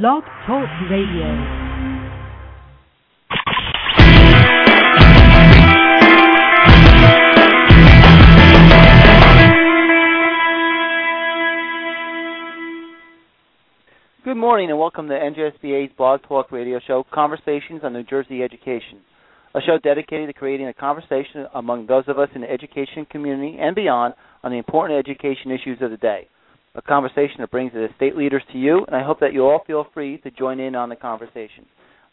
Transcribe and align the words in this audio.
Blog 0.00 0.22
Talk 0.46 0.64
Radio. 0.90 1.28
Good 14.24 14.36
morning 14.36 14.70
and 14.70 14.78
welcome 14.78 15.08
to 15.08 15.12
NJSBA's 15.12 15.92
Blog 15.98 16.22
Talk 16.22 16.50
Radio 16.50 16.80
Show, 16.86 17.04
Conversations 17.12 17.82
on 17.84 17.92
New 17.92 18.02
Jersey 18.04 18.42
Education, 18.42 19.00
a 19.54 19.60
show 19.60 19.76
dedicated 19.84 20.28
to 20.28 20.32
creating 20.32 20.68
a 20.68 20.72
conversation 20.72 21.46
among 21.54 21.86
those 21.86 22.04
of 22.08 22.18
us 22.18 22.30
in 22.34 22.40
the 22.40 22.50
education 22.50 23.04
community 23.10 23.58
and 23.60 23.74
beyond 23.74 24.14
on 24.42 24.52
the 24.52 24.56
important 24.56 24.98
education 24.98 25.50
issues 25.50 25.82
of 25.82 25.90
the 25.90 25.98
day. 25.98 26.28
A 26.74 26.80
conversation 26.80 27.36
that 27.40 27.50
brings 27.50 27.74
the 27.74 27.88
state 27.96 28.16
leaders 28.16 28.42
to 28.50 28.58
you, 28.58 28.82
and 28.86 28.96
I 28.96 29.04
hope 29.04 29.20
that 29.20 29.34
you 29.34 29.44
all 29.44 29.62
feel 29.66 29.86
free 29.92 30.16
to 30.18 30.30
join 30.30 30.58
in 30.58 30.74
on 30.74 30.88
the 30.88 30.96
conversation. 30.96 31.66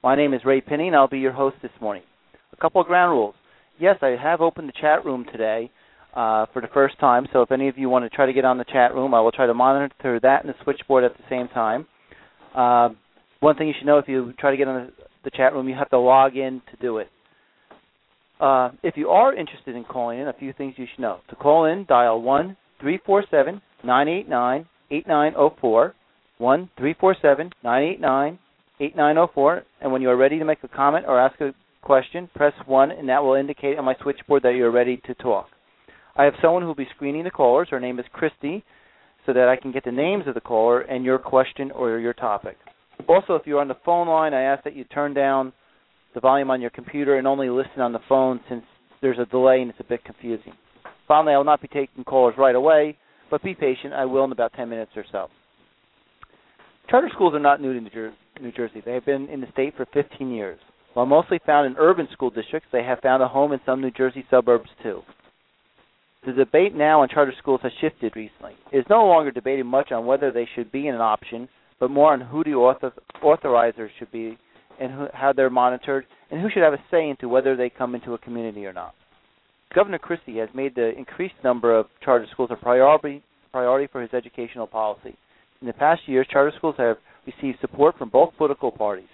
My 0.04 0.18
name 0.18 0.34
is 0.34 0.44
Ray 0.44 0.60
Pinney, 0.60 0.88
and 0.88 0.96
I'll 0.98 1.08
be 1.08 1.20
your 1.20 1.32
host 1.32 1.56
this 1.62 1.72
morning. 1.80 2.04
A 2.52 2.58
couple 2.58 2.82
of 2.82 2.88
ground 2.88 3.12
rules. 3.12 3.36
Yes, 3.80 3.96
I 4.02 4.18
have 4.22 4.42
opened 4.42 4.68
the 4.68 4.74
chat 4.82 5.06
room 5.06 5.26
today 5.32 5.72
uh, 6.14 6.46
for 6.52 6.62
the 6.62 6.68
first 6.74 7.00
time, 7.00 7.26
so 7.32 7.42
if 7.42 7.54
any 7.54 7.70
of 7.70 7.78
you 7.78 7.88
want 7.88 8.04
to 8.04 8.14
try 8.14 8.26
to 8.26 8.34
get 8.34 8.44
on 8.44 8.58
the 8.58 8.66
chat 8.66 8.94
room, 8.94 9.14
I 9.14 9.22
will 9.22 9.32
try 9.32 9.46
to 9.46 9.54
monitor 9.54 10.20
that 10.22 10.44
and 10.44 10.54
the 10.54 10.64
switchboard 10.66 11.06
at 11.06 11.16
the 11.16 11.24
same 11.30 11.48
time. 11.48 11.88
Uh, 12.54 12.90
one 13.40 13.56
thing 13.56 13.70
you 13.70 13.74
should 13.78 13.88
know 13.88 14.00
if 14.00 14.10
you 14.10 14.34
try 14.40 14.52
to 14.52 14.58
get 14.58 14.68
on 14.68 14.88
the, 14.88 15.04
the 15.24 15.32
chat 15.32 15.54
room, 15.54 15.70
you 15.70 15.76
have 15.76 15.90
to 15.92 16.00
log 16.00 16.36
in 16.36 16.62
to 16.70 16.78
do 16.82 16.98
it. 16.98 17.08
Uh, 18.42 18.72
if 18.84 18.98
you 18.98 19.08
are 19.08 19.34
interested 19.34 19.74
in 19.78 19.86
calling 19.86 20.20
in, 20.20 20.28
a 20.28 20.34
few 20.34 20.52
things 20.52 20.74
you 20.76 20.86
should 20.94 21.02
know. 21.02 21.20
To 21.30 21.38
call 21.38 21.64
in, 21.64 21.86
dial 21.86 22.22
1 22.22 22.58
347 22.82 23.62
989 23.84 24.68
8904. 24.92 25.96
1 26.38 26.70
347 26.78 27.52
989 27.64 28.40
8904. 28.80 29.64
And 29.82 29.92
when 29.92 30.02
you 30.02 30.10
are 30.10 30.18
ready 30.18 30.40
to 30.40 30.46
make 30.46 30.64
a 30.64 30.68
comment 30.68 31.06
or 31.08 31.20
ask 31.20 31.40
a 31.42 31.54
question, 31.82 32.30
press 32.34 32.54
1, 32.66 32.92
and 32.92 33.10
that 33.10 33.24
will 33.24 33.36
indicate 33.36 33.78
on 33.78 33.86
my 33.86 33.96
switchboard 34.02 34.44
that 34.44 34.56
you 34.56 34.66
are 34.66 34.72
ready 34.72 34.98
to 35.06 35.14
talk. 35.16 35.48
I 36.16 36.24
have 36.24 36.34
someone 36.42 36.62
who 36.62 36.68
will 36.68 36.76
be 36.76 36.88
screening 36.96 37.24
the 37.24 37.32
callers. 37.32 37.70
Her 37.72 37.80
name 37.80 38.00
is 38.00 38.06
Christy 38.12 38.64
so 39.26 39.34
that 39.34 39.48
I 39.50 39.56
can 39.56 39.72
get 39.72 39.86
the 39.86 39.92
names 39.92 40.26
of 40.28 40.34
the 40.34 40.42
caller 40.42 40.82
and 40.82 41.06
your 41.06 41.20
question 41.20 41.72
or 41.72 42.00
your 42.00 42.14
topic. 42.14 42.58
Also, 43.08 43.36
if 43.36 43.44
you're 43.46 43.62
on 43.62 43.68
the 43.68 43.78
phone 43.86 44.08
line, 44.08 44.34
I 44.34 44.42
ask 44.42 44.64
that 44.64 44.76
you 44.76 44.84
turn 44.86 45.14
down 45.14 45.54
the 46.14 46.20
volume 46.20 46.52
on 46.52 46.62
your 46.62 46.72
computer 46.72 47.18
and 47.18 47.28
only 47.28 47.50
listen 47.50 47.82
on 47.82 47.94
the 47.94 48.00
phone 48.10 48.40
since 48.50 48.64
there's 49.02 49.20
a 49.20 49.26
delay 49.26 49.62
and 49.62 49.70
it's 49.70 49.80
a 49.80 49.84
bit 49.84 50.04
confusing. 50.04 50.54
Finally, 51.08 51.34
I 51.34 51.38
will 51.38 51.46
not 51.46 51.62
be 51.62 51.68
taking 51.68 52.04
callers 52.04 52.36
right 52.38 52.56
away, 52.56 52.98
but 53.30 53.44
be 53.44 53.56
patient. 53.56 53.94
I 53.94 54.06
will 54.06 54.26
in 54.26 54.32
about 54.32 54.54
10 54.54 54.70
minutes 54.70 54.92
or 54.96 55.06
so. 55.12 55.28
Charter 56.90 57.10
schools 57.14 57.34
are 57.34 57.40
not 57.40 57.62
new 57.62 57.74
to 57.74 57.82
New, 57.82 57.90
Jer- 57.90 58.14
New 58.42 58.52
Jersey. 58.52 58.82
They 58.84 58.94
have 58.94 59.06
been 59.06 59.28
in 59.30 59.42
the 59.42 59.48
state 59.52 59.76
for 59.78 59.86
15 59.94 60.32
years. 60.32 60.60
While 60.94 61.06
mostly 61.06 61.40
found 61.46 61.68
in 61.68 61.76
urban 61.78 62.08
school 62.12 62.32
districts, 62.32 62.70
they 62.72 62.84
have 62.84 63.00
found 63.00 63.22
a 63.22 63.28
home 63.28 63.52
in 63.52 63.60
some 63.66 63.82
New 63.82 63.92
Jersey 63.92 64.26
suburbs 64.30 64.70
too. 64.82 65.02
The 66.26 66.34
debate 66.34 66.76
now 66.76 67.02
on 67.02 67.10
charter 67.10 67.34
schools 67.38 67.62
has 67.64 67.72
shifted 67.80 68.16
recently. 68.16 68.54
It 68.72 68.80
is 68.80 68.86
no 68.90 69.06
longer 69.06 69.32
debated 69.32 69.66
much 69.66 69.92
on 69.92 70.06
whether 70.06 70.32
they 70.32 70.48
should 70.54 70.72
be 70.72 70.88
an 70.88 70.96
option, 70.96 71.48
but 71.80 71.92
more 71.92 72.12
on 72.12 72.22
who 72.22 72.44
the 72.44 72.56
author- 72.56 72.92
authorizers 73.24 73.90
should 73.98 74.12
be 74.12 74.38
and 74.80 74.92
who, 74.92 75.08
how 75.14 75.32
they're 75.32 75.50
monitored, 75.50 76.06
and 76.32 76.42
who 76.42 76.50
should 76.50 76.64
have 76.64 76.74
a 76.74 76.84
say 76.90 77.10
into 77.10 77.30
whether 77.30 77.56
they 77.56 77.70
come 77.70 77.96
into 77.96 78.14
a 78.14 78.18
community 78.18 78.66
or 78.66 78.74
not. 78.74 78.96
Governor 79.74 80.00
Christie 80.00 80.38
has 80.38 80.50
made 80.56 80.76
the 80.76 80.98
increased 80.98 81.36
number 81.44 81.78
of 81.78 81.88
charter 82.04 82.26
schools 82.32 82.50
a 82.52 82.56
priority 82.56 83.24
priority 83.52 83.88
for 83.92 84.02
his 84.02 84.14
educational 84.14 84.68
policy. 84.68 85.16
In 85.62 85.68
the 85.68 85.74
past 85.74 86.02
years, 86.08 86.28
charter 86.32 86.52
schools 86.58 86.76
have 86.78 86.98
received 87.26 87.60
support 87.60 87.98
from 87.98 88.10
both 88.10 88.36
political 88.38 88.72
parties. 88.72 89.08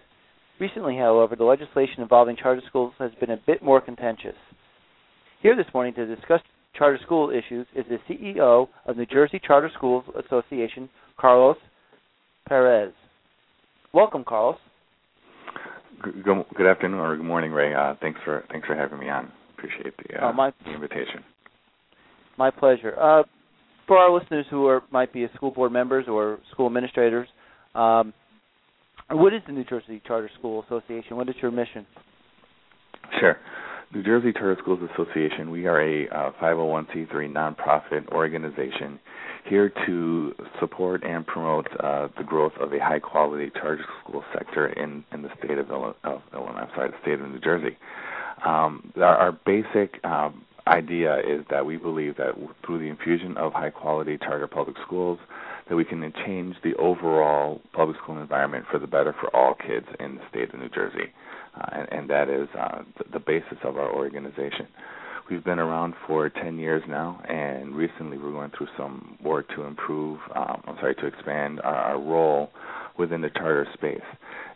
Recently, 0.59 0.97
however, 0.97 1.35
the 1.35 1.43
legislation 1.43 2.01
involving 2.01 2.35
charter 2.35 2.61
schools 2.67 2.93
has 2.99 3.11
been 3.19 3.31
a 3.31 3.41
bit 3.45 3.63
more 3.63 3.81
contentious. 3.81 4.35
Here 5.41 5.55
this 5.55 5.65
morning 5.73 5.93
to 5.95 6.05
discuss 6.05 6.41
charter 6.77 6.99
school 7.03 7.29
issues 7.29 7.67
is 7.75 7.85
the 7.89 7.97
CEO 8.09 8.67
of 8.85 8.97
New 8.97 9.05
Jersey 9.05 9.39
Charter 9.45 9.71
Schools 9.75 10.03
Association, 10.25 10.89
Carlos 11.17 11.57
Perez. 12.47 12.93
Welcome, 13.93 14.23
Carlos. 14.25 14.57
Good, 16.01 16.23
good 16.23 16.67
afternoon 16.67 16.99
or 16.99 17.15
good 17.15 17.25
morning, 17.25 17.51
Ray. 17.51 17.73
Uh, 17.73 17.95
thanks 18.01 18.19
for 18.23 18.43
thanks 18.51 18.67
for 18.67 18.75
having 18.75 18.99
me 18.99 19.09
on. 19.09 19.31
Appreciate 19.57 19.93
the, 19.97 20.21
uh, 20.21 20.29
Oh, 20.29 20.33
my- 20.33 20.53
the 20.65 20.71
invitation. 20.71 21.23
My 22.37 22.51
pleasure. 22.51 22.93
Uh, 22.99 23.23
for 23.87 23.97
our 23.97 24.09
listeners 24.11 24.45
who 24.49 24.67
are 24.67 24.83
might 24.91 25.13
be 25.13 25.27
school 25.35 25.51
board 25.51 25.71
members 25.71 26.07
or 26.07 26.39
school 26.51 26.67
administrators, 26.67 27.27
um, 27.75 28.13
what 29.09 29.33
is 29.33 29.41
the 29.45 29.53
New 29.53 29.63
Jersey 29.63 30.01
Charter 30.05 30.29
School 30.39 30.63
Association? 30.63 31.15
What 31.15 31.29
is 31.29 31.35
your 31.41 31.51
mission? 31.51 31.85
Sure. 33.19 33.37
New 33.93 34.03
Jersey 34.03 34.33
Charter 34.33 34.57
Schools 34.61 34.79
Association. 34.93 35.51
We 35.51 35.67
are 35.67 35.79
a 35.79 36.09
uh, 36.09 36.31
501c3 36.41 37.31
nonprofit 37.31 38.09
organization 38.09 38.99
here 39.47 39.71
to 39.85 40.33
support 40.59 41.03
and 41.03 41.25
promote 41.25 41.67
uh, 41.79 42.07
the 42.17 42.23
growth 42.23 42.53
of 42.59 42.73
a 42.73 42.79
high 42.79 42.99
quality 42.99 43.51
charter 43.53 43.85
school 44.03 44.23
sector 44.33 44.67
in, 44.67 45.03
in 45.13 45.21
the 45.21 45.29
state 45.37 45.59
of, 45.59 45.69
Illinois, 45.69 45.93
of 46.03 46.21
Illinois, 46.33 46.61
I'm 46.61 46.69
sorry, 46.75 46.89
the 46.89 46.97
state 47.03 47.19
of 47.21 47.29
New 47.29 47.39
Jersey. 47.39 47.77
Um, 48.43 48.91
our, 48.97 49.17
our 49.17 49.31
basic 49.45 50.03
um, 50.03 50.43
idea 50.67 51.19
is 51.19 51.45
that 51.49 51.65
we 51.65 51.77
believe 51.77 52.17
that 52.17 52.33
through 52.65 52.79
the 52.79 52.85
infusion 52.85 53.37
of 53.37 53.53
high 53.53 53.69
quality 53.69 54.17
charter 54.17 54.47
public 54.47 54.75
schools, 54.85 55.19
that 55.69 55.75
we 55.75 55.85
can 55.85 56.11
change 56.25 56.55
the 56.63 56.75
overall 56.75 57.61
public 57.73 57.97
school 58.01 58.19
environment 58.19 58.65
for 58.71 58.79
the 58.79 58.87
better 58.87 59.15
for 59.19 59.35
all 59.35 59.55
kids 59.55 59.85
in 59.99 60.15
the 60.15 60.21
state 60.29 60.53
of 60.53 60.59
New 60.59 60.69
Jersey. 60.69 61.11
Uh, 61.55 61.65
and, 61.71 61.87
and 61.91 62.09
that 62.09 62.29
is 62.29 62.47
uh, 62.59 62.81
the, 62.97 63.05
the 63.13 63.19
basis 63.19 63.57
of 63.63 63.77
our 63.77 63.91
organization. 63.91 64.67
We've 65.29 65.43
been 65.43 65.57
around 65.57 65.95
for 66.05 66.29
10 66.29 66.59
years 66.59 66.83
now, 66.87 67.19
and 67.27 67.75
recently 67.75 68.17
we're 68.17 68.31
going 68.31 68.51
through 68.55 68.67
some 68.77 69.17
work 69.23 69.47
to 69.55 69.63
improve, 69.63 70.19
um, 70.35 70.61
I'm 70.67 70.75
sorry, 70.75 70.93
to 70.95 71.07
expand 71.07 71.61
our, 71.61 71.75
our 71.75 71.99
role 71.99 72.51
within 72.97 73.21
the 73.21 73.29
charter 73.29 73.67
space. 73.73 74.05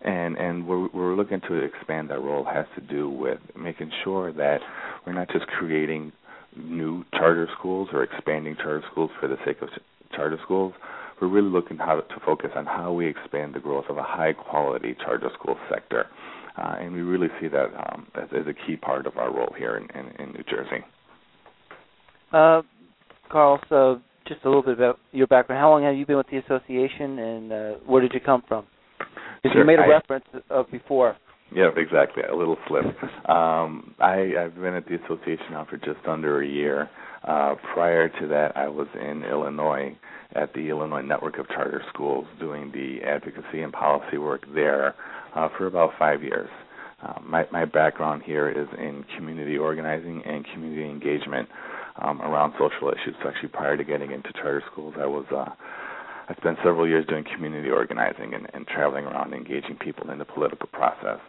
And 0.02 0.38
and 0.38 0.68
we're, 0.68 0.88
we're 0.90 1.16
looking 1.16 1.42
to 1.42 1.56
expand 1.56 2.10
that 2.10 2.22
role 2.22 2.46
has 2.46 2.66
to 2.76 2.82
do 2.82 3.10
with 3.10 3.40
making 3.58 3.92
sure 4.04 4.32
that 4.34 4.60
we're 5.06 5.14
not 5.14 5.30
just 5.30 5.48
creating 5.48 6.12
new 6.56 7.04
charter 7.14 7.48
schools 7.58 7.90
or 7.94 8.04
expanding 8.04 8.56
charter 8.56 8.84
schools 8.92 9.12
for 9.20 9.28
the 9.28 9.38
sake 9.46 9.62
of 9.62 9.70
ch- 9.70 10.16
charter 10.16 10.40
schools. 10.44 10.74
We're 11.22 11.28
really 11.28 11.50
looking 11.50 11.78
how 11.78 12.00
to, 12.00 12.20
focus 12.26 12.52
on 12.56 12.66
how 12.66 12.94
we 12.94 13.08
expand 13.08 13.54
the 13.54 13.60
growth 13.60 13.86
of 13.90 13.98
a 13.98 14.04
high 14.04 14.34
quality 14.34 14.96
charter 15.04 15.30
school 15.38 15.58
sector. 15.70 16.08
Uh, 16.58 16.76
and 16.80 16.94
we 16.94 17.02
really 17.02 17.28
see 17.42 17.48
that 17.48 17.68
um, 17.76 18.08
as, 18.16 18.30
as 18.34 18.48
a 18.48 18.54
key 18.54 18.76
part 18.76 19.06
of 19.06 19.18
our 19.18 19.34
role 19.34 19.54
here 19.58 19.78
in, 19.78 19.84
in, 19.98 20.08
in 20.22 20.34
New 20.34 20.44
Jersey. 20.50 20.84
Uh, 22.32 22.62
Carlos, 23.30 23.62
uh, 23.72 23.96
just 24.30 24.46
a 24.46 24.48
little 24.48 24.64
bit 24.64 24.74
about 24.76 25.00
your 25.12 25.28
background. 25.28 25.60
How 25.60 25.70
long 25.72 25.84
have 25.84 25.96
you 25.96 26.06
been 26.06 26.18
with 26.18 26.28
the 26.32 26.38
association, 26.38 27.20
and 27.20 27.52
uh, 27.52 27.72
where 27.86 28.02
did 28.02 28.14
you 28.14 28.20
come 28.22 28.44
from? 28.48 28.66
Because 29.44 29.54
Sure, 29.54 29.62
you 29.62 29.68
made 29.68 29.80
a 29.80 29.84
I- 29.84 29.88
reference 29.88 30.26
of 30.50 30.70
before. 30.72 31.18
Yeah, 31.54 31.70
exactly. 31.76 32.22
A 32.32 32.36
little 32.36 32.58
slip. 32.68 32.86
Um, 33.28 33.96
I, 34.00 34.34
I've 34.40 34.54
been 34.56 34.76
at 34.76 34.86
the 34.86 34.96
association 35.04 35.48
now 35.50 35.66
for 35.68 35.78
just 35.78 36.06
under 36.08 36.44
a 36.44 36.48
year. 36.48 36.88
Uh, 37.28 37.56
prior 37.74 38.08
to 38.08 38.28
that, 38.28 38.56
I 38.56 38.68
was 38.68 38.88
in 38.94 39.24
Illinois 39.24 39.98
at 40.36 40.54
the 40.54 40.70
Illinois 40.70 41.02
Network 41.02 41.40
of 41.40 41.48
Charter 41.48 41.82
Schools 41.92 42.28
doing 42.40 42.72
the 42.72 43.00
advocacy 43.04 43.62
and 43.64 43.74
policy 43.74 44.20
work 44.20 44.44
there 44.54 44.94
uh, 45.36 45.50
for 45.58 45.66
about 45.66 45.90
five 45.98 46.22
years. 46.22 46.50
Uh, 47.02 47.14
my, 47.24 47.46
my 47.52 47.66
background 47.66 48.22
here 48.26 48.48
is 48.50 48.68
in 48.78 49.04
community 49.18 49.58
organizing 49.58 50.22
and 50.28 50.46
community 50.54 50.88
engagement 50.88 51.50
um, 51.98 52.22
around 52.22 52.54
social 52.54 52.90
issues. 52.90 53.16
So 53.22 53.30
actually, 53.30 53.50
prior 53.50 53.78
to 53.78 53.84
getting 53.84 54.12
into 54.12 54.32
charter 54.34 54.64
schools, 54.72 54.96
I 55.00 55.06
was 55.06 55.26
uh, 55.32 55.50
I 56.30 56.36
spent 56.36 56.58
several 56.64 56.88
years 56.88 57.06
doing 57.08 57.24
community 57.24 57.70
organizing 57.70 58.34
and, 58.36 58.48
and 58.54 58.68
traveling 58.68 59.06
around 59.06 59.34
engaging 59.34 59.76
people 59.76 60.10
in 60.12 60.20
the 60.20 60.26
political 60.26 60.68
process. 60.68 61.20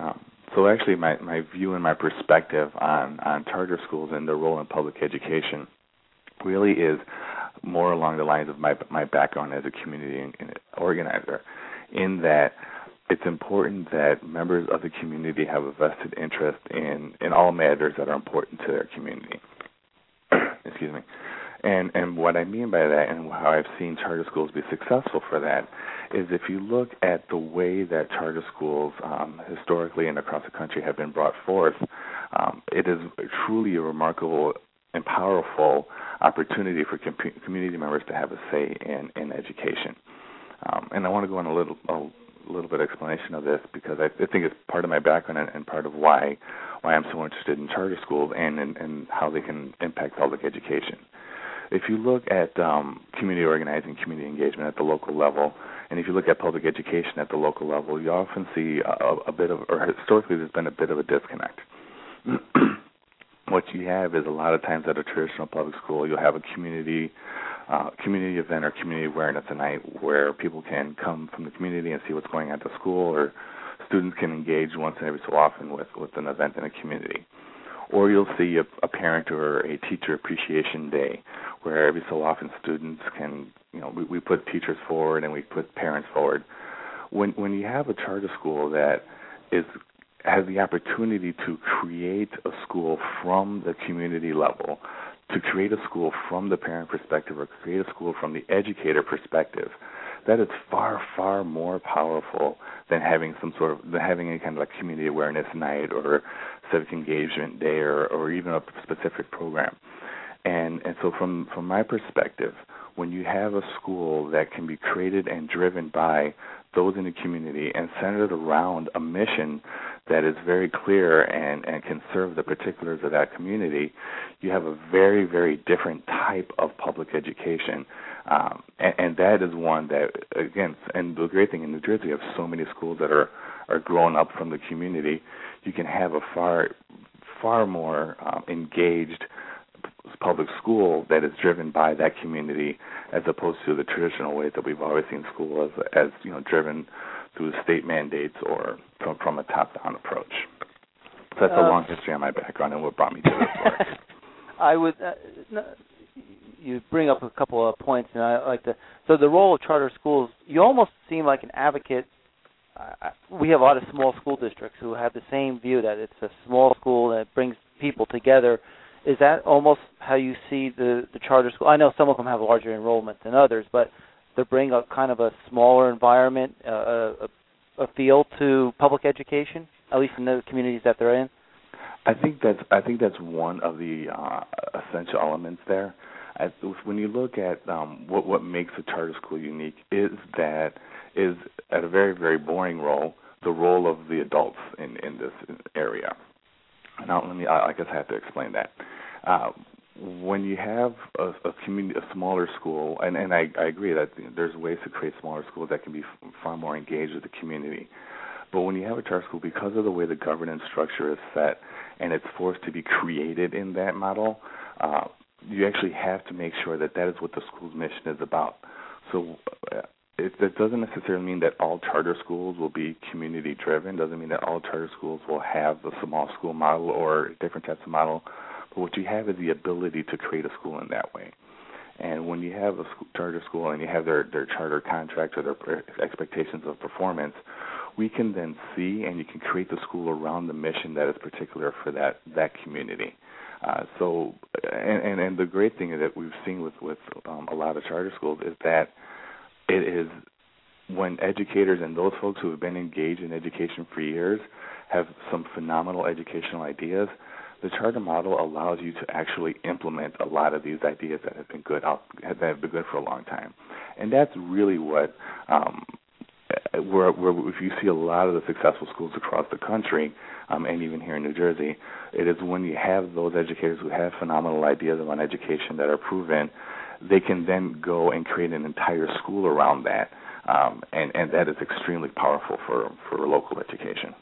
Um, 0.00 0.24
so 0.54 0.68
actually, 0.68 0.96
my, 0.96 1.18
my 1.18 1.42
view 1.54 1.74
and 1.74 1.82
my 1.82 1.94
perspective 1.94 2.70
on, 2.80 3.20
on 3.20 3.44
charter 3.44 3.78
schools 3.86 4.10
and 4.12 4.26
their 4.26 4.36
role 4.36 4.58
in 4.60 4.66
public 4.66 4.96
education 5.02 5.66
really 6.44 6.72
is 6.72 6.98
more 7.62 7.92
along 7.92 8.16
the 8.16 8.24
lines 8.24 8.48
of 8.48 8.58
my 8.58 8.74
my 8.90 9.04
background 9.04 9.54
as 9.54 9.64
a 9.64 9.70
community 9.82 10.32
organizer, 10.76 11.42
in 11.92 12.20
that 12.22 12.52
it's 13.08 13.22
important 13.26 13.90
that 13.90 14.26
members 14.26 14.66
of 14.72 14.82
the 14.82 14.90
community 15.00 15.44
have 15.44 15.62
a 15.62 15.72
vested 15.72 16.14
interest 16.16 16.58
in 16.70 17.14
in 17.20 17.32
all 17.32 17.52
matters 17.52 17.94
that 17.98 18.08
are 18.08 18.14
important 18.16 18.60
to 18.60 18.66
their 18.68 18.88
community. 18.94 19.40
Excuse 20.64 20.92
me. 20.92 21.00
And 21.64 21.92
and 21.94 22.16
what 22.16 22.36
I 22.36 22.44
mean 22.44 22.70
by 22.70 22.88
that, 22.88 23.06
and 23.08 23.30
how 23.30 23.50
I've 23.50 23.70
seen 23.78 23.96
charter 23.96 24.24
schools 24.28 24.50
be 24.52 24.62
successful 24.68 25.20
for 25.30 25.38
that, 25.40 25.68
is 26.12 26.26
if 26.30 26.42
you 26.48 26.58
look 26.58 26.90
at 27.02 27.28
the 27.28 27.36
way 27.36 27.84
that 27.84 28.10
charter 28.10 28.42
schools 28.54 28.92
um, 29.04 29.40
historically 29.48 30.08
and 30.08 30.18
across 30.18 30.44
the 30.44 30.50
country 30.56 30.82
have 30.82 30.96
been 30.96 31.12
brought 31.12 31.34
forth, 31.46 31.76
um, 32.36 32.62
it 32.72 32.88
is 32.88 32.98
truly 33.46 33.76
a 33.76 33.80
remarkable 33.80 34.54
and 34.94 35.04
powerful 35.04 35.86
opportunity 36.20 36.82
for 36.88 36.98
com- 36.98 37.16
community 37.44 37.76
members 37.76 38.02
to 38.08 38.12
have 38.12 38.32
a 38.32 38.38
say 38.50 38.74
in 38.84 39.10
in 39.14 39.32
education. 39.32 39.94
Um, 40.66 40.88
and 40.92 41.06
I 41.06 41.08
want 41.10 41.24
to 41.24 41.28
go 41.28 41.38
on 41.38 41.46
a 41.46 41.54
little 41.54 41.76
a 41.88 42.52
little 42.52 42.68
bit 42.68 42.80
of 42.80 42.88
explanation 42.88 43.34
of 43.34 43.44
this 43.44 43.60
because 43.72 43.98
I, 44.00 44.06
I 44.06 44.26
think 44.26 44.44
it's 44.44 44.54
part 44.68 44.84
of 44.84 44.90
my 44.90 44.98
background 44.98 45.38
and, 45.38 45.48
and 45.54 45.66
part 45.66 45.86
of 45.86 45.94
why 45.94 46.36
why 46.82 46.94
I'm 46.94 47.04
so 47.12 47.24
interested 47.24 47.58
in 47.58 47.68
charter 47.68 47.96
schools 48.02 48.32
and, 48.36 48.58
and, 48.58 48.76
and 48.76 49.06
how 49.10 49.30
they 49.30 49.40
can 49.40 49.74
impact 49.80 50.16
public 50.18 50.44
education. 50.44 50.98
If 51.70 51.82
you 51.88 51.96
look 51.96 52.24
at 52.30 52.58
um, 52.60 53.00
community 53.18 53.46
organizing, 53.46 53.96
community 54.02 54.28
engagement 54.28 54.68
at 54.68 54.76
the 54.76 54.82
local 54.82 55.16
level, 55.16 55.54
and 55.90 55.98
if 55.98 56.06
you 56.06 56.12
look 56.12 56.28
at 56.28 56.38
public 56.38 56.66
education 56.66 57.18
at 57.18 57.30
the 57.30 57.36
local 57.36 57.66
level, 57.66 58.00
you 58.00 58.10
often 58.10 58.46
see 58.54 58.80
a, 58.84 59.14
a 59.26 59.32
bit 59.32 59.50
of, 59.50 59.60
or 59.68 59.80
historically, 59.86 60.36
there's 60.36 60.50
been 60.50 60.66
a 60.66 60.70
bit 60.70 60.90
of 60.90 60.98
a 60.98 61.02
disconnect. 61.02 61.60
what 63.48 63.64
you 63.72 63.86
have 63.86 64.14
is 64.14 64.24
a 64.26 64.30
lot 64.30 64.54
of 64.54 64.62
times 64.62 64.84
at 64.88 64.98
a 64.98 65.02
traditional 65.02 65.46
public 65.46 65.74
school, 65.82 66.06
you'll 66.06 66.18
have 66.18 66.34
a 66.34 66.42
community 66.54 67.10
uh, 67.68 67.90
community 68.02 68.38
event 68.38 68.64
or 68.64 68.70
community 68.70 69.06
awareness 69.06 69.44
night 69.54 70.02
where 70.02 70.32
people 70.32 70.62
can 70.62 70.96
come 71.02 71.30
from 71.32 71.44
the 71.44 71.50
community 71.52 71.92
and 71.92 72.02
see 72.06 72.12
what's 72.12 72.26
going 72.26 72.48
on 72.48 72.54
at 72.54 72.64
the 72.64 72.70
school, 72.78 73.14
or 73.14 73.32
students 73.92 74.16
can 74.18 74.32
engage 74.32 74.70
once 74.74 74.96
and 74.98 75.06
every 75.06 75.20
so 75.28 75.36
often 75.36 75.70
with 75.70 75.88
with 75.96 76.16
an 76.16 76.26
event 76.26 76.56
in 76.56 76.64
a 76.64 76.70
community. 76.70 77.26
Or 77.92 78.10
you'll 78.10 78.32
see 78.38 78.56
a, 78.56 78.64
a 78.82 78.88
parent 78.88 79.30
or 79.30 79.60
a 79.60 79.76
teacher 79.76 80.14
appreciation 80.14 80.88
day, 80.88 81.20
where 81.62 81.86
every 81.86 82.02
so 82.08 82.22
often 82.22 82.50
students 82.62 83.02
can, 83.18 83.52
you 83.74 83.80
know, 83.80 83.92
we, 83.94 84.04
we 84.04 84.18
put 84.18 84.46
teachers 84.46 84.78
forward 84.88 85.24
and 85.24 85.32
we 85.32 85.42
put 85.42 85.74
parents 85.74 86.08
forward. 86.14 86.42
When 87.10 87.32
when 87.32 87.52
you 87.52 87.66
have 87.66 87.90
a 87.90 87.94
charter 87.94 88.30
school 88.38 88.70
that 88.70 89.02
is 89.52 89.66
has 90.24 90.46
the 90.46 90.58
opportunity 90.60 91.34
to 91.44 91.58
create 91.58 92.30
a 92.46 92.50
school 92.62 92.98
from 93.22 93.62
the 93.66 93.74
community 93.86 94.32
level, 94.32 94.78
to 95.34 95.40
create 95.40 95.72
a 95.72 95.76
school 95.84 96.12
from 96.28 96.48
the 96.48 96.56
parent 96.56 96.88
perspective 96.88 97.38
or 97.38 97.46
create 97.62 97.86
a 97.86 97.90
school 97.90 98.14
from 98.18 98.32
the 98.32 98.44
educator 98.48 99.02
perspective, 99.02 99.68
that 100.26 100.40
is 100.40 100.48
far, 100.70 101.00
far 101.16 101.44
more 101.44 101.80
powerful 101.80 102.56
than 102.90 103.00
having 103.00 103.34
some 103.40 103.52
sort 103.58 103.72
of 103.72 103.78
than 103.90 104.00
having 104.00 104.28
any 104.28 104.38
kind 104.38 104.56
of 104.56 104.60
like 104.60 104.70
community 104.78 105.08
awareness 105.08 105.46
night 105.54 105.92
or 105.92 106.22
civic 106.70 106.92
engagement 106.92 107.60
day 107.60 107.78
or, 107.78 108.06
or 108.06 108.30
even 108.30 108.52
a 108.52 108.60
specific 108.82 109.30
program. 109.30 109.76
And 110.44 110.80
and 110.84 110.96
so 111.02 111.12
from 111.18 111.48
from 111.54 111.66
my 111.66 111.82
perspective, 111.82 112.54
when 112.96 113.12
you 113.12 113.24
have 113.24 113.54
a 113.54 113.62
school 113.80 114.30
that 114.30 114.52
can 114.52 114.66
be 114.66 114.76
created 114.76 115.28
and 115.28 115.48
driven 115.48 115.88
by 115.88 116.34
those 116.74 116.94
in 116.96 117.04
the 117.04 117.12
community 117.12 117.70
and 117.74 117.88
centered 118.00 118.32
around 118.32 118.88
a 118.94 119.00
mission 119.00 119.60
that 120.08 120.24
is 120.24 120.34
very 120.44 120.70
clear 120.70 121.22
and, 121.22 121.64
and 121.66 121.82
can 121.84 122.00
serve 122.12 122.34
the 122.34 122.42
particulars 122.42 123.00
of 123.04 123.10
that 123.10 123.34
community, 123.34 123.92
you 124.40 124.50
have 124.50 124.64
a 124.64 124.76
very, 124.90 125.24
very 125.24 125.58
different 125.66 126.04
type 126.06 126.50
of 126.58 126.70
public 126.78 127.08
education. 127.14 127.84
Um, 128.30 128.62
and, 128.78 128.94
and 128.98 129.16
that 129.16 129.42
is 129.42 129.54
one 129.54 129.88
that, 129.88 130.10
again, 130.36 130.76
and 130.94 131.16
the 131.16 131.26
great 131.26 131.50
thing 131.50 131.64
in 131.64 131.72
New 131.72 131.80
Jersey, 131.80 132.06
you 132.06 132.12
have 132.12 132.20
so 132.36 132.46
many 132.46 132.64
schools 132.76 132.98
that 133.00 133.10
are, 133.10 133.30
are 133.68 133.80
growing 133.80 134.16
up 134.16 134.28
from 134.36 134.50
the 134.50 134.58
community. 134.68 135.22
You 135.64 135.72
can 135.72 135.86
have 135.86 136.12
a 136.12 136.20
far, 136.34 136.70
far 137.40 137.66
more 137.66 138.16
um, 138.24 138.44
engaged 138.48 139.24
public 140.20 140.48
school 140.60 141.06
that 141.08 141.24
is 141.24 141.32
driven 141.40 141.70
by 141.70 141.94
that 141.94 142.12
community 142.20 142.78
as 143.12 143.22
opposed 143.26 143.58
to 143.66 143.74
the 143.74 143.84
traditional 143.84 144.34
way 144.34 144.50
that 144.54 144.64
we've 144.64 144.80
always 144.80 145.04
seen 145.10 145.24
school 145.34 145.64
as 145.64 145.84
as 145.94 146.10
you 146.22 146.30
know 146.30 146.40
driven 146.48 146.86
through 147.36 147.52
state 147.64 147.84
mandates 147.84 148.36
or 148.46 148.78
from 149.00 149.16
from 149.22 149.38
a 149.38 149.42
top 149.44 149.74
down 149.82 149.96
approach. 149.96 150.32
So 151.34 151.40
that's 151.40 151.52
uh, 151.52 151.60
a 151.60 151.68
long 151.68 151.84
history 151.88 152.12
on 152.12 152.20
my 152.20 152.30
background 152.30 152.72
and 152.72 152.82
what 152.82 152.96
brought 152.96 153.12
me 153.12 153.20
to 153.22 153.30
this 153.30 153.64
work. 153.64 153.88
I 154.60 154.76
would 154.76 154.94
uh, 155.02 155.12
no, 155.50 155.64
you 156.62 156.80
bring 156.90 157.10
up 157.10 157.22
a 157.22 157.30
couple 157.30 157.68
of 157.68 157.78
points 157.78 158.10
and 158.14 158.22
I 158.22 158.46
like 158.46 158.62
to 158.64 158.76
so 159.06 159.16
the 159.16 159.28
role 159.28 159.54
of 159.54 159.60
charter 159.62 159.90
schools 159.98 160.30
you 160.46 160.62
almost 160.62 160.90
seem 161.08 161.24
like 161.24 161.42
an 161.42 161.50
advocate 161.54 162.06
uh, 162.76 163.10
we 163.30 163.50
have 163.50 163.60
a 163.60 163.64
lot 163.64 163.76
of 163.76 163.82
small 163.90 164.14
school 164.20 164.36
districts 164.36 164.78
who 164.80 164.94
have 164.94 165.12
the 165.12 165.22
same 165.30 165.60
view 165.60 165.82
that 165.82 165.98
it's 165.98 166.12
a 166.22 166.28
small 166.46 166.74
school 166.80 167.10
that 167.10 167.26
brings 167.34 167.56
people 167.80 168.06
together 168.06 168.60
is 169.04 169.16
that 169.20 169.42
almost 169.44 169.80
how 169.98 170.14
you 170.14 170.34
see 170.48 170.70
the 170.70 171.06
the 171.12 171.18
charter 171.26 171.50
school? 171.54 171.68
I 171.68 171.76
know 171.76 171.92
some 171.98 172.08
of 172.08 172.16
them 172.16 172.26
have 172.26 172.40
larger 172.40 172.74
enrollment 172.74 173.18
than 173.24 173.34
others, 173.34 173.66
but 173.72 173.90
they 174.36 174.44
bring 174.44 174.72
a 174.72 174.82
kind 174.94 175.10
of 175.10 175.20
a 175.20 175.30
smaller 175.48 175.92
environment, 175.92 176.54
uh, 176.66 176.70
a, 176.70 177.28
a 177.78 177.86
feel 177.96 178.24
to 178.38 178.72
public 178.78 179.04
education, 179.04 179.68
at 179.92 179.98
least 179.98 180.12
in 180.18 180.24
the 180.24 180.42
communities 180.48 180.82
that 180.84 180.96
they're 180.98 181.16
in. 181.20 181.28
I 182.06 182.14
think 182.14 182.40
that's 182.42 182.58
I 182.70 182.80
think 182.80 183.00
that's 183.00 183.18
one 183.20 183.60
of 183.60 183.78
the 183.78 184.06
uh, 184.16 184.44
essential 184.88 185.18
elements 185.20 185.62
there. 185.66 185.94
I, 186.36 186.52
when 186.84 186.98
you 186.98 187.08
look 187.08 187.38
at 187.38 187.66
um, 187.68 188.06
what 188.08 188.26
what 188.26 188.42
makes 188.42 188.72
a 188.78 188.82
charter 188.82 189.14
school 189.22 189.38
unique 189.38 189.76
is 189.90 190.10
that 190.36 190.74
is 191.14 191.36
at 191.70 191.84
a 191.84 191.88
very 191.88 192.14
very 192.16 192.38
boring 192.38 192.80
role 192.80 193.14
the 193.42 193.50
role 193.50 193.90
of 193.90 194.08
the 194.08 194.20
adults 194.20 194.58
in 194.78 194.96
in 195.04 195.18
this 195.18 195.56
area. 195.74 196.14
Now, 197.06 197.26
let 197.26 197.36
me. 197.36 197.46
I 197.46 197.72
guess 197.72 197.86
I 197.90 197.96
have 197.96 198.08
to 198.08 198.14
explain 198.14 198.52
that. 198.52 198.70
Uh, 199.24 199.50
when 200.00 200.44
you 200.44 200.56
have 200.56 200.94
a, 201.18 201.28
a 201.48 201.52
community, 201.64 201.98
a 201.98 202.12
smaller 202.14 202.48
school, 202.58 202.98
and 203.00 203.16
and 203.16 203.34
I, 203.34 203.50
I 203.58 203.64
agree 203.64 203.92
that 203.92 204.10
there's 204.36 204.54
ways 204.56 204.78
to 204.84 204.90
create 204.90 205.14
smaller 205.20 205.44
schools 205.50 205.68
that 205.70 205.82
can 205.82 205.92
be 205.92 206.02
far 206.42 206.56
more 206.56 206.76
engaged 206.76 207.14
with 207.14 207.22
the 207.22 207.30
community. 207.40 207.88
But 208.52 208.62
when 208.62 208.76
you 208.76 208.84
have 208.84 208.98
a 208.98 209.02
charter 209.02 209.24
school, 209.28 209.40
because 209.40 209.76
of 209.76 209.84
the 209.84 209.90
way 209.90 210.06
the 210.06 210.16
governance 210.16 210.62
structure 210.70 211.10
is 211.12 211.18
set, 211.34 211.60
and 212.00 212.12
it's 212.12 212.24
forced 212.36 212.62
to 212.64 212.72
be 212.72 212.82
created 212.82 213.54
in 213.54 213.72
that 213.74 213.94
model, 213.94 214.40
uh, 214.80 215.04
you 215.48 215.66
actually 215.66 215.92
have 215.92 216.24
to 216.26 216.34
make 216.34 216.52
sure 216.64 216.76
that 216.78 216.94
that 216.94 217.08
is 217.08 217.14
what 217.20 217.32
the 217.32 217.42
school's 217.54 217.74
mission 217.74 218.06
is 218.06 218.18
about. 218.20 218.56
So 219.10 219.36
uh, 219.72 219.82
it, 220.18 220.32
that 220.40 220.56
doesn't 220.56 220.80
necessarily 220.80 221.24
mean 221.24 221.40
that 221.40 221.54
all 221.58 221.78
charter 221.78 222.16
schools 222.22 222.56
will 222.58 222.68
be 222.68 222.96
community 223.10 223.56
driven. 223.62 223.96
Doesn't 223.96 224.18
mean 224.18 224.28
that 224.30 224.44
all 224.44 224.60
charter 224.60 224.90
schools 224.96 225.20
will 225.28 225.40
have 225.40 225.82
the 225.82 225.90
small 226.04 226.28
school 226.38 226.52
model 226.52 226.90
or 226.90 227.30
different 227.40 227.66
types 227.66 227.80
of 227.84 227.90
model. 227.90 228.22
But 228.70 228.78
what 228.78 228.96
you 228.96 229.04
have 229.04 229.28
is 229.28 229.36
the 229.38 229.50
ability 229.50 230.04
to 230.04 230.16
create 230.16 230.44
a 230.44 230.50
school 230.58 230.78
in 230.80 230.88
that 230.88 231.14
way. 231.14 231.32
And 231.98 232.26
when 232.26 232.40
you 232.40 232.52
have 232.52 232.78
a 232.78 232.84
school, 232.94 233.06
charter 233.16 233.42
school 233.46 233.70
and 233.70 233.80
you 233.80 233.88
have 233.88 234.04
their 234.06 234.28
their 234.32 234.46
charter 234.46 234.80
contract 234.80 235.34
or 235.36 235.42
their 235.42 235.84
expectations 236.02 236.64
of 236.66 236.80
performance, 236.80 237.34
we 237.96 238.08
can 238.08 238.32
then 238.32 238.56
see 238.74 239.04
and 239.04 239.18
you 239.18 239.24
can 239.24 239.40
create 239.40 239.70
the 239.70 239.76
school 239.82 240.08
around 240.08 240.46
the 240.46 240.54
mission 240.54 240.94
that 240.94 241.08
is 241.08 241.16
particular 241.20 241.74
for 241.84 241.92
that 241.92 242.20
that 242.34 242.52
community. 242.64 243.14
Uh, 243.62 243.84
so, 243.98 244.34
and, 244.72 245.02
and 245.02 245.20
and 245.20 245.38
the 245.38 245.46
great 245.46 245.78
thing 245.78 245.90
that 245.90 246.16
we've 246.16 246.32
seen 246.44 246.62
with 246.62 246.74
with 246.82 246.98
um, 247.26 247.48
a 247.50 247.54
lot 247.54 247.76
of 247.76 247.84
charter 247.84 248.12
schools 248.16 248.40
is 248.44 248.54
that 248.64 248.90
it 249.68 249.86
is 249.86 250.08
when 250.88 251.18
educators 251.20 251.80
and 251.82 251.96
those 251.96 252.12
folks 252.20 252.40
who 252.42 252.50
have 252.50 252.60
been 252.60 252.76
engaged 252.76 253.20
in 253.20 253.32
education 253.32 253.86
for 253.94 254.00
years 254.00 254.40
have 254.90 255.06
some 255.30 255.46
phenomenal 255.54 256.06
educational 256.06 256.62
ideas, 256.62 257.08
the 257.62 257.70
charter 257.70 258.00
model 258.00 258.38
allows 258.40 258.78
you 258.82 258.92
to 258.92 259.06
actually 259.10 259.54
implement 259.64 260.14
a 260.20 260.26
lot 260.26 260.52
of 260.52 260.64
these 260.64 260.78
ideas 260.84 261.20
that 261.24 261.36
have 261.36 261.48
been 261.48 261.62
good 261.62 261.84
out 261.84 262.02
that 262.22 262.42
have 262.42 262.60
been 262.60 262.70
good 262.70 262.84
for 262.90 262.98
a 262.98 263.04
long 263.04 263.24
time, 263.24 263.54
and 263.98 264.12
that's 264.12 264.32
really 264.36 264.78
what 264.78 265.14
um, 265.48 265.84
where, 266.80 267.12
where 267.12 267.48
if 267.48 267.56
you 267.60 267.70
see 267.80 267.88
a 267.88 267.94
lot 267.94 268.28
of 268.28 268.34
the 268.34 268.42
successful 268.46 268.86
schools 268.94 269.12
across 269.16 269.46
the 269.50 269.58
country, 269.58 270.12
um, 270.48 270.64
and 270.66 270.82
even 270.82 271.00
here 271.00 271.16
in 271.16 271.22
New 271.22 271.34
Jersey, 271.34 271.76
it 272.12 272.26
is 272.28 272.36
when 272.42 272.64
you 272.64 272.76
have 272.82 273.14
those 273.14 273.34
educators 273.36 273.78
who 273.80 273.88
have 273.88 274.12
phenomenal 274.18 274.64
ideas 274.64 274.98
around 275.00 275.20
education 275.20 275.76
that 275.76 275.88
are 275.88 275.98
proven 275.98 276.50
they 277.08 277.20
can 277.20 277.46
then 277.46 277.80
go 277.84 278.10
and 278.10 278.24
create 278.24 278.52
an 278.52 278.64
entire 278.64 279.08
school 279.22 279.46
around 279.46 279.84
that, 279.84 280.10
um, 280.48 280.82
and 280.92 281.10
and 281.14 281.32
that 281.32 281.48
is 281.48 281.56
extremely 281.60 282.08
powerful 282.08 282.56
for 282.66 282.90
for 283.08 283.26
local 283.26 283.58
education. 283.58 284.14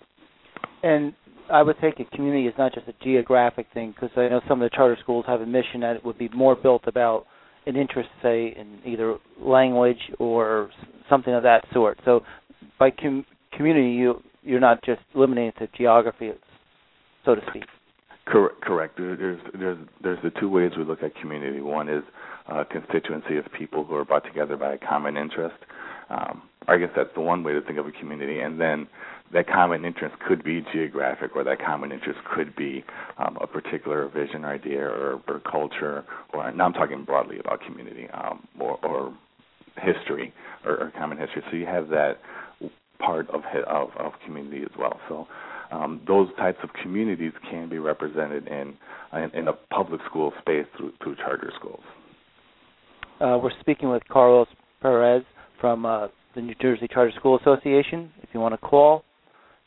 And 0.82 1.12
I 1.52 1.62
would 1.62 1.78
think 1.80 1.96
a 2.00 2.04
community 2.16 2.46
is 2.46 2.54
not 2.56 2.72
just 2.72 2.88
a 2.88 2.94
geographic 3.04 3.66
thing, 3.74 3.92
because 3.92 4.10
I 4.16 4.28
know 4.28 4.40
some 4.48 4.62
of 4.62 4.70
the 4.70 4.74
charter 4.74 4.96
schools 5.02 5.24
have 5.26 5.40
a 5.40 5.46
mission 5.46 5.80
that 5.80 5.96
it 5.96 6.04
would 6.04 6.18
be 6.18 6.28
more 6.30 6.54
built 6.54 6.82
about 6.86 7.26
an 7.66 7.76
interest, 7.76 8.08
say, 8.22 8.54
in 8.56 8.78
either 8.86 9.18
language 9.38 9.98
or 10.18 10.70
something 11.10 11.34
of 11.34 11.42
that 11.42 11.64
sort. 11.74 11.98
So, 12.04 12.20
by 12.80 12.90
com- 12.90 13.26
community, 13.52 13.90
you 13.90 14.20
you're 14.42 14.58
not 14.58 14.82
just 14.82 15.02
limiting 15.14 15.44
it 15.48 15.54
to 15.58 15.68
geography, 15.76 16.32
so 17.24 17.36
to 17.36 17.42
speak. 17.50 17.64
Correct. 18.26 18.60
Correct. 18.62 18.96
There's 18.96 19.40
there's 19.56 19.78
there's 20.02 20.18
the 20.24 20.30
two 20.40 20.48
ways 20.48 20.72
we 20.76 20.82
look 20.82 21.02
at 21.04 21.14
community. 21.14 21.60
One 21.60 21.88
is 21.88 22.02
a 22.48 22.64
constituency 22.64 23.36
of 23.36 23.44
people 23.56 23.84
who 23.84 23.94
are 23.94 24.04
brought 24.04 24.24
together 24.24 24.56
by 24.56 24.74
a 24.74 24.78
common 24.78 25.16
interest. 25.16 25.56
Um, 26.08 26.42
I 26.66 26.76
guess 26.78 26.90
that's 26.96 27.10
the 27.14 27.20
one 27.20 27.44
way 27.44 27.52
to 27.52 27.60
think 27.60 27.78
of 27.78 27.86
a 27.86 27.92
community, 27.92 28.40
and 28.40 28.60
then 28.60 28.88
that 29.32 29.46
common 29.46 29.84
interest 29.84 30.16
could 30.26 30.42
be 30.42 30.64
geographic, 30.72 31.36
or 31.36 31.44
that 31.44 31.60
common 31.64 31.92
interest 31.92 32.18
could 32.34 32.56
be 32.56 32.84
um, 33.18 33.38
a 33.40 33.46
particular 33.46 34.08
vision 34.08 34.44
or 34.44 34.52
idea 34.52 34.80
or, 34.80 35.20
or 35.28 35.40
culture. 35.48 36.04
Or 36.32 36.50
now 36.50 36.64
I'm 36.64 36.72
talking 36.72 37.04
broadly 37.04 37.38
about 37.38 37.60
community 37.60 38.08
um, 38.10 38.46
or, 38.58 38.84
or 38.84 39.14
history 39.78 40.32
or, 40.64 40.72
or 40.72 40.92
common 40.98 41.18
history. 41.18 41.42
So 41.50 41.56
you 41.56 41.66
have 41.66 41.88
that 41.88 42.18
part 43.00 43.28
of 43.30 43.42
of, 43.66 43.88
of 43.98 44.12
community 44.24 44.62
as 44.62 44.70
well. 44.78 45.00
So 45.08 45.26
um, 45.70 46.00
those 46.06 46.28
types 46.36 46.58
of 46.62 46.70
communities 46.82 47.32
can 47.50 47.68
be 47.68 47.78
represented 47.78 48.46
in 48.48 48.74
in, 49.12 49.30
in 49.34 49.48
a 49.48 49.52
public 49.74 50.00
school 50.08 50.32
space 50.40 50.66
through 50.76 50.92
through 51.02 51.16
charter 51.16 51.52
schools. 51.58 51.82
Uh, 53.20 53.38
we're 53.42 53.50
speaking 53.60 53.90
with 53.90 54.02
Carlos 54.08 54.48
Perez 54.80 55.22
from 55.60 55.84
uh, 55.84 56.08
the 56.34 56.40
New 56.40 56.54
Jersey 56.60 56.88
Charter 56.90 57.12
School 57.18 57.38
Association. 57.38 58.10
If 58.22 58.30
you 58.32 58.40
want 58.40 58.54
to 58.54 58.58
call, 58.58 59.04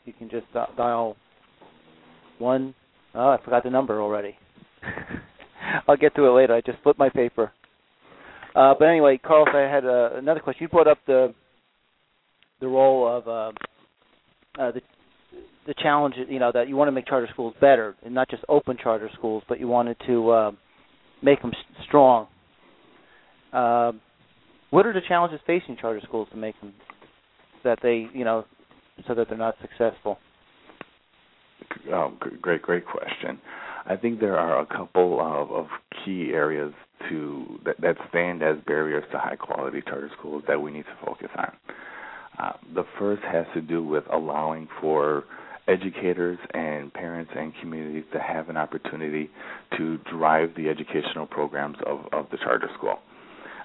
you 0.04 0.12
can 0.12 0.28
just 0.28 0.46
uh, 0.54 0.66
dial 0.76 1.16
one. 2.38 2.74
Oh, 3.14 3.30
I 3.30 3.38
forgot 3.44 3.62
the 3.62 3.70
number 3.70 4.02
already. 4.02 4.36
I'll 5.88 5.96
get 5.96 6.14
to 6.16 6.24
it 6.24 6.30
later. 6.30 6.54
I 6.54 6.60
just 6.60 6.82
flipped 6.82 6.98
my 6.98 7.08
paper. 7.08 7.52
Uh, 8.54 8.74
but 8.78 8.86
anyway, 8.86 9.20
Carlos, 9.24 9.48
I 9.54 9.72
had 9.72 9.84
uh, 9.84 10.16
another 10.16 10.40
question. 10.40 10.64
You 10.64 10.68
brought 10.68 10.88
up 10.88 10.98
the 11.06 11.34
the 12.60 12.68
role 12.68 13.06
of 13.08 13.28
uh, 13.28 13.52
uh, 14.60 14.72
the 14.72 14.80
the 15.66 15.74
challenge, 15.82 16.14
you 16.28 16.38
know, 16.38 16.50
that 16.52 16.68
you 16.68 16.76
want 16.76 16.88
to 16.88 16.92
make 16.92 17.06
charter 17.06 17.28
schools 17.32 17.54
better, 17.60 17.94
and 18.04 18.14
not 18.14 18.28
just 18.28 18.44
open 18.48 18.76
charter 18.80 19.08
schools, 19.14 19.42
but 19.48 19.58
you 19.58 19.66
wanted 19.66 19.96
to 20.06 20.30
uh, 20.30 20.50
make 21.22 21.40
them 21.40 21.52
strong. 21.86 22.26
Uh, 23.52 23.92
what 24.70 24.86
are 24.86 24.92
the 24.92 25.00
challenges 25.06 25.40
facing 25.46 25.76
charter 25.76 26.00
schools 26.04 26.28
to 26.32 26.36
make 26.36 26.58
them 26.60 26.74
that 27.62 27.78
they, 27.82 28.08
you 28.12 28.24
know, 28.24 28.44
so 29.06 29.14
that 29.14 29.28
they're 29.28 29.38
not 29.38 29.54
successful? 29.62 30.18
Oh, 31.90 32.12
great, 32.42 32.60
great 32.60 32.84
question. 32.84 33.40
I 33.86 33.96
think 33.96 34.20
there 34.20 34.38
are 34.38 34.60
a 34.60 34.66
couple 34.66 35.20
of, 35.20 35.50
of 35.50 35.66
key 36.04 36.30
areas 36.32 36.72
to 37.08 37.60
that, 37.64 37.80
that 37.80 37.96
stand 38.08 38.42
as 38.42 38.56
barriers 38.66 39.04
to 39.12 39.18
high 39.18 39.36
quality 39.36 39.82
charter 39.82 40.10
schools 40.18 40.42
that 40.48 40.60
we 40.60 40.72
need 40.72 40.84
to 40.84 41.06
focus 41.06 41.28
on. 41.36 41.52
Uh, 42.38 42.52
the 42.74 42.84
first 42.98 43.22
has 43.22 43.46
to 43.54 43.60
do 43.60 43.82
with 43.82 44.04
allowing 44.12 44.68
for 44.80 45.24
educators 45.68 46.38
and 46.52 46.92
parents 46.92 47.30
and 47.34 47.52
communities 47.60 48.04
to 48.12 48.20
have 48.20 48.48
an 48.48 48.56
opportunity 48.56 49.30
to 49.78 49.98
drive 50.10 50.50
the 50.56 50.68
educational 50.68 51.26
programs 51.26 51.76
of, 51.86 52.00
of 52.12 52.26
the 52.30 52.36
charter 52.38 52.68
school. 52.76 52.98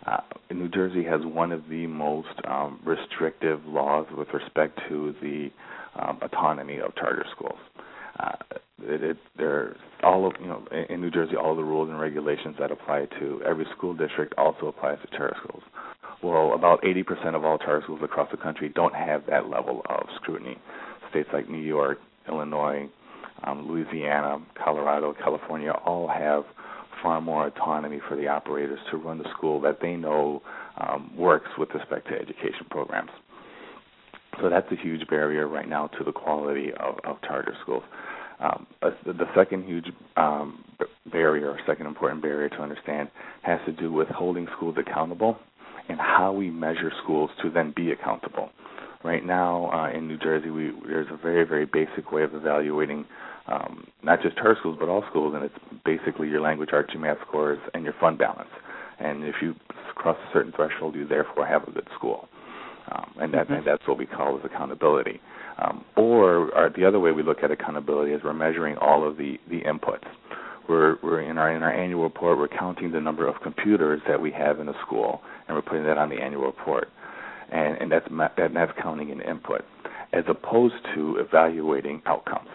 Uh, 0.06 0.22
New 0.52 0.70
Jersey 0.70 1.04
has 1.04 1.22
one 1.24 1.52
of 1.52 1.68
the 1.70 1.86
most 1.88 2.30
um, 2.48 2.80
restrictive 2.86 3.60
laws 3.66 4.08
with 4.16 4.30
respect 4.34 4.80
to 4.88 5.14
the 5.22 5.50
um, 6.02 6.20
autonomy 6.22 6.80
of 6.80 6.96
charter 6.96 7.26
schools. 7.36 7.60
Uh, 8.20 8.32
it, 8.82 9.04
it, 9.04 9.18
there's 9.38 9.78
all 10.04 10.26
of 10.26 10.34
you 10.40 10.48
know 10.48 10.66
in 10.90 11.02
New 11.02 11.12
Jersey, 11.12 11.36
all 11.36 11.56
the 11.56 11.64
rules 11.64 11.90
and 11.90 12.00
regulations 12.00 12.56
that 12.60 12.72
apply 12.72 13.08
to 13.20 13.42
every 13.46 13.66
school 13.76 13.94
district 13.94 14.34
also 14.38 14.68
applies 14.68 14.98
to 15.02 15.18
charter 15.18 15.36
schools. 15.44 15.64
Well, 16.22 16.54
about 16.54 16.82
80% 16.82 17.36
of 17.36 17.46
all 17.46 17.58
charter 17.58 17.82
schools 17.84 18.02
across 18.04 18.30
the 18.32 18.38
country 18.38 18.70
don't 18.70 18.94
have 18.94 19.26
that 19.28 19.50
level 19.50 19.82
of 19.90 20.08
scrutiny. 20.16 20.58
States 21.10 21.30
like 21.32 21.50
New 21.50 21.62
York, 21.62 22.00
Illinois, 22.28 22.90
um, 23.44 23.68
Louisiana, 23.70 24.40
Colorado, 24.62 25.14
California 25.14 25.72
all 25.86 26.08
have 26.08 26.44
far 27.02 27.22
more 27.22 27.48
autonomy 27.48 28.02
for 28.08 28.18
the 28.18 28.28
operators 28.28 28.80
to 28.92 28.98
run 28.98 29.18
the 29.18 29.30
school 29.38 29.62
that 29.62 29.80
they 29.82 29.96
know 29.96 30.42
um, 30.78 31.12
works 31.16 31.50
with 31.58 31.70
respect 31.74 32.08
to 32.10 32.16
education 32.16 32.66
programs. 32.70 33.12
So 34.42 34.50
that's 34.50 34.70
a 34.72 34.76
huge 34.76 35.08
barrier 35.08 35.48
right 35.48 35.68
now 35.68 35.88
to 35.88 36.04
the 36.04 36.12
quality 36.12 36.72
of, 36.80 36.96
of 37.06 37.22
charter 37.22 37.56
schools. 37.62 37.84
Um, 38.40 38.68
the 38.82 39.26
second 39.36 39.66
huge 39.66 39.88
um, 40.16 40.64
barrier, 41.12 41.50
or 41.50 41.60
second 41.68 41.88
important 41.88 42.22
barrier 42.22 42.48
to 42.50 42.62
understand, 42.62 43.10
has 43.42 43.60
to 43.66 43.74
do 43.74 43.92
with 43.92 44.08
holding 44.10 44.48
schools 44.56 44.76
accountable 44.78 45.38
and 45.90 46.00
how 46.00 46.32
we 46.32 46.50
measure 46.50 46.92
schools 47.04 47.30
to 47.42 47.50
then 47.50 47.74
be 47.76 47.92
accountable. 47.92 48.50
Right 49.04 49.26
now 49.26 49.72
uh, 49.72 49.98
in 49.98 50.08
New 50.08 50.18
Jersey, 50.18 50.50
we, 50.50 50.72
there's 50.86 51.08
a 51.12 51.18
very, 51.18 51.46
very 51.46 51.66
basic 51.66 52.12
way 52.12 52.24
of 52.24 52.36
evaluating 52.36 53.06
um, 53.48 53.88
not 54.04 54.22
just 54.22 54.36
charter 54.36 54.58
schools, 54.60 54.78
but 54.80 54.90
all 54.90 55.04
schools, 55.10 55.34
and 55.36 55.44
it's 55.44 55.56
basically 55.84 56.28
your 56.28 56.42
language 56.42 56.70
arts, 56.72 56.94
your 56.94 57.02
math 57.02 57.18
scores, 57.28 57.60
and 57.74 57.84
your 57.84 57.94
fund 58.00 58.18
balance. 58.18 58.50
And 59.00 59.24
if 59.24 59.36
you 59.42 59.56
cross 59.96 60.18
a 60.30 60.34
certain 60.34 60.52
threshold, 60.56 60.96
you 60.96 61.08
therefore 61.08 61.48
have 61.48 61.64
a 61.68 61.72
good 61.72 61.88
school. 61.98 62.28
Um, 62.92 63.12
and, 63.20 63.34
that, 63.34 63.46
mm-hmm. 63.46 63.54
and 63.54 63.68
that's 63.68 63.88
what 63.88 63.98
we 63.98 64.06
call 64.06 64.38
as 64.38 64.46
accountability. 64.46 65.20
Um, 65.58 65.84
or, 65.98 66.54
or 66.56 66.72
the 66.76 66.86
other 66.86 67.00
way 67.00 67.12
we 67.12 67.24
look 67.24 67.44
at 67.44 67.52
accountability 67.52 68.14
is 68.14 68.22
we're 68.24 68.34
measuring 68.34 68.78
all 68.78 69.08
of 69.08 69.18
the, 69.18 69.38
the 69.50 69.62
inputs. 69.62 70.08
We're, 70.68 70.98
we're 71.02 71.22
in 71.22 71.40
our 71.40 71.52
in 71.52 71.64
our 71.64 71.74
annual 71.74 72.04
report. 72.04 72.38
We're 72.38 72.48
counting 72.48 72.92
the 72.92 73.02
number 73.02 73.28
of 73.28 73.42
computers 73.42 74.02
that 74.08 74.22
we 74.22 74.32
have 74.32 74.60
in 74.60 74.70
a 74.70 74.74
school, 74.86 75.22
and 75.50 75.56
we're 75.58 75.64
putting 75.64 75.84
that 75.84 75.98
on 75.98 76.10
the 76.10 76.16
annual 76.16 76.46
report, 76.46 76.88
and 77.52 77.76
and 77.82 77.92
that's 77.92 78.08
that, 78.38 78.54
that's 78.54 78.72
counting 78.82 79.12
an 79.12 79.20
input, 79.22 79.62
as 80.14 80.24
opposed 80.30 80.76
to 80.96 81.18
evaluating 81.18 82.02
outcomes. 82.06 82.48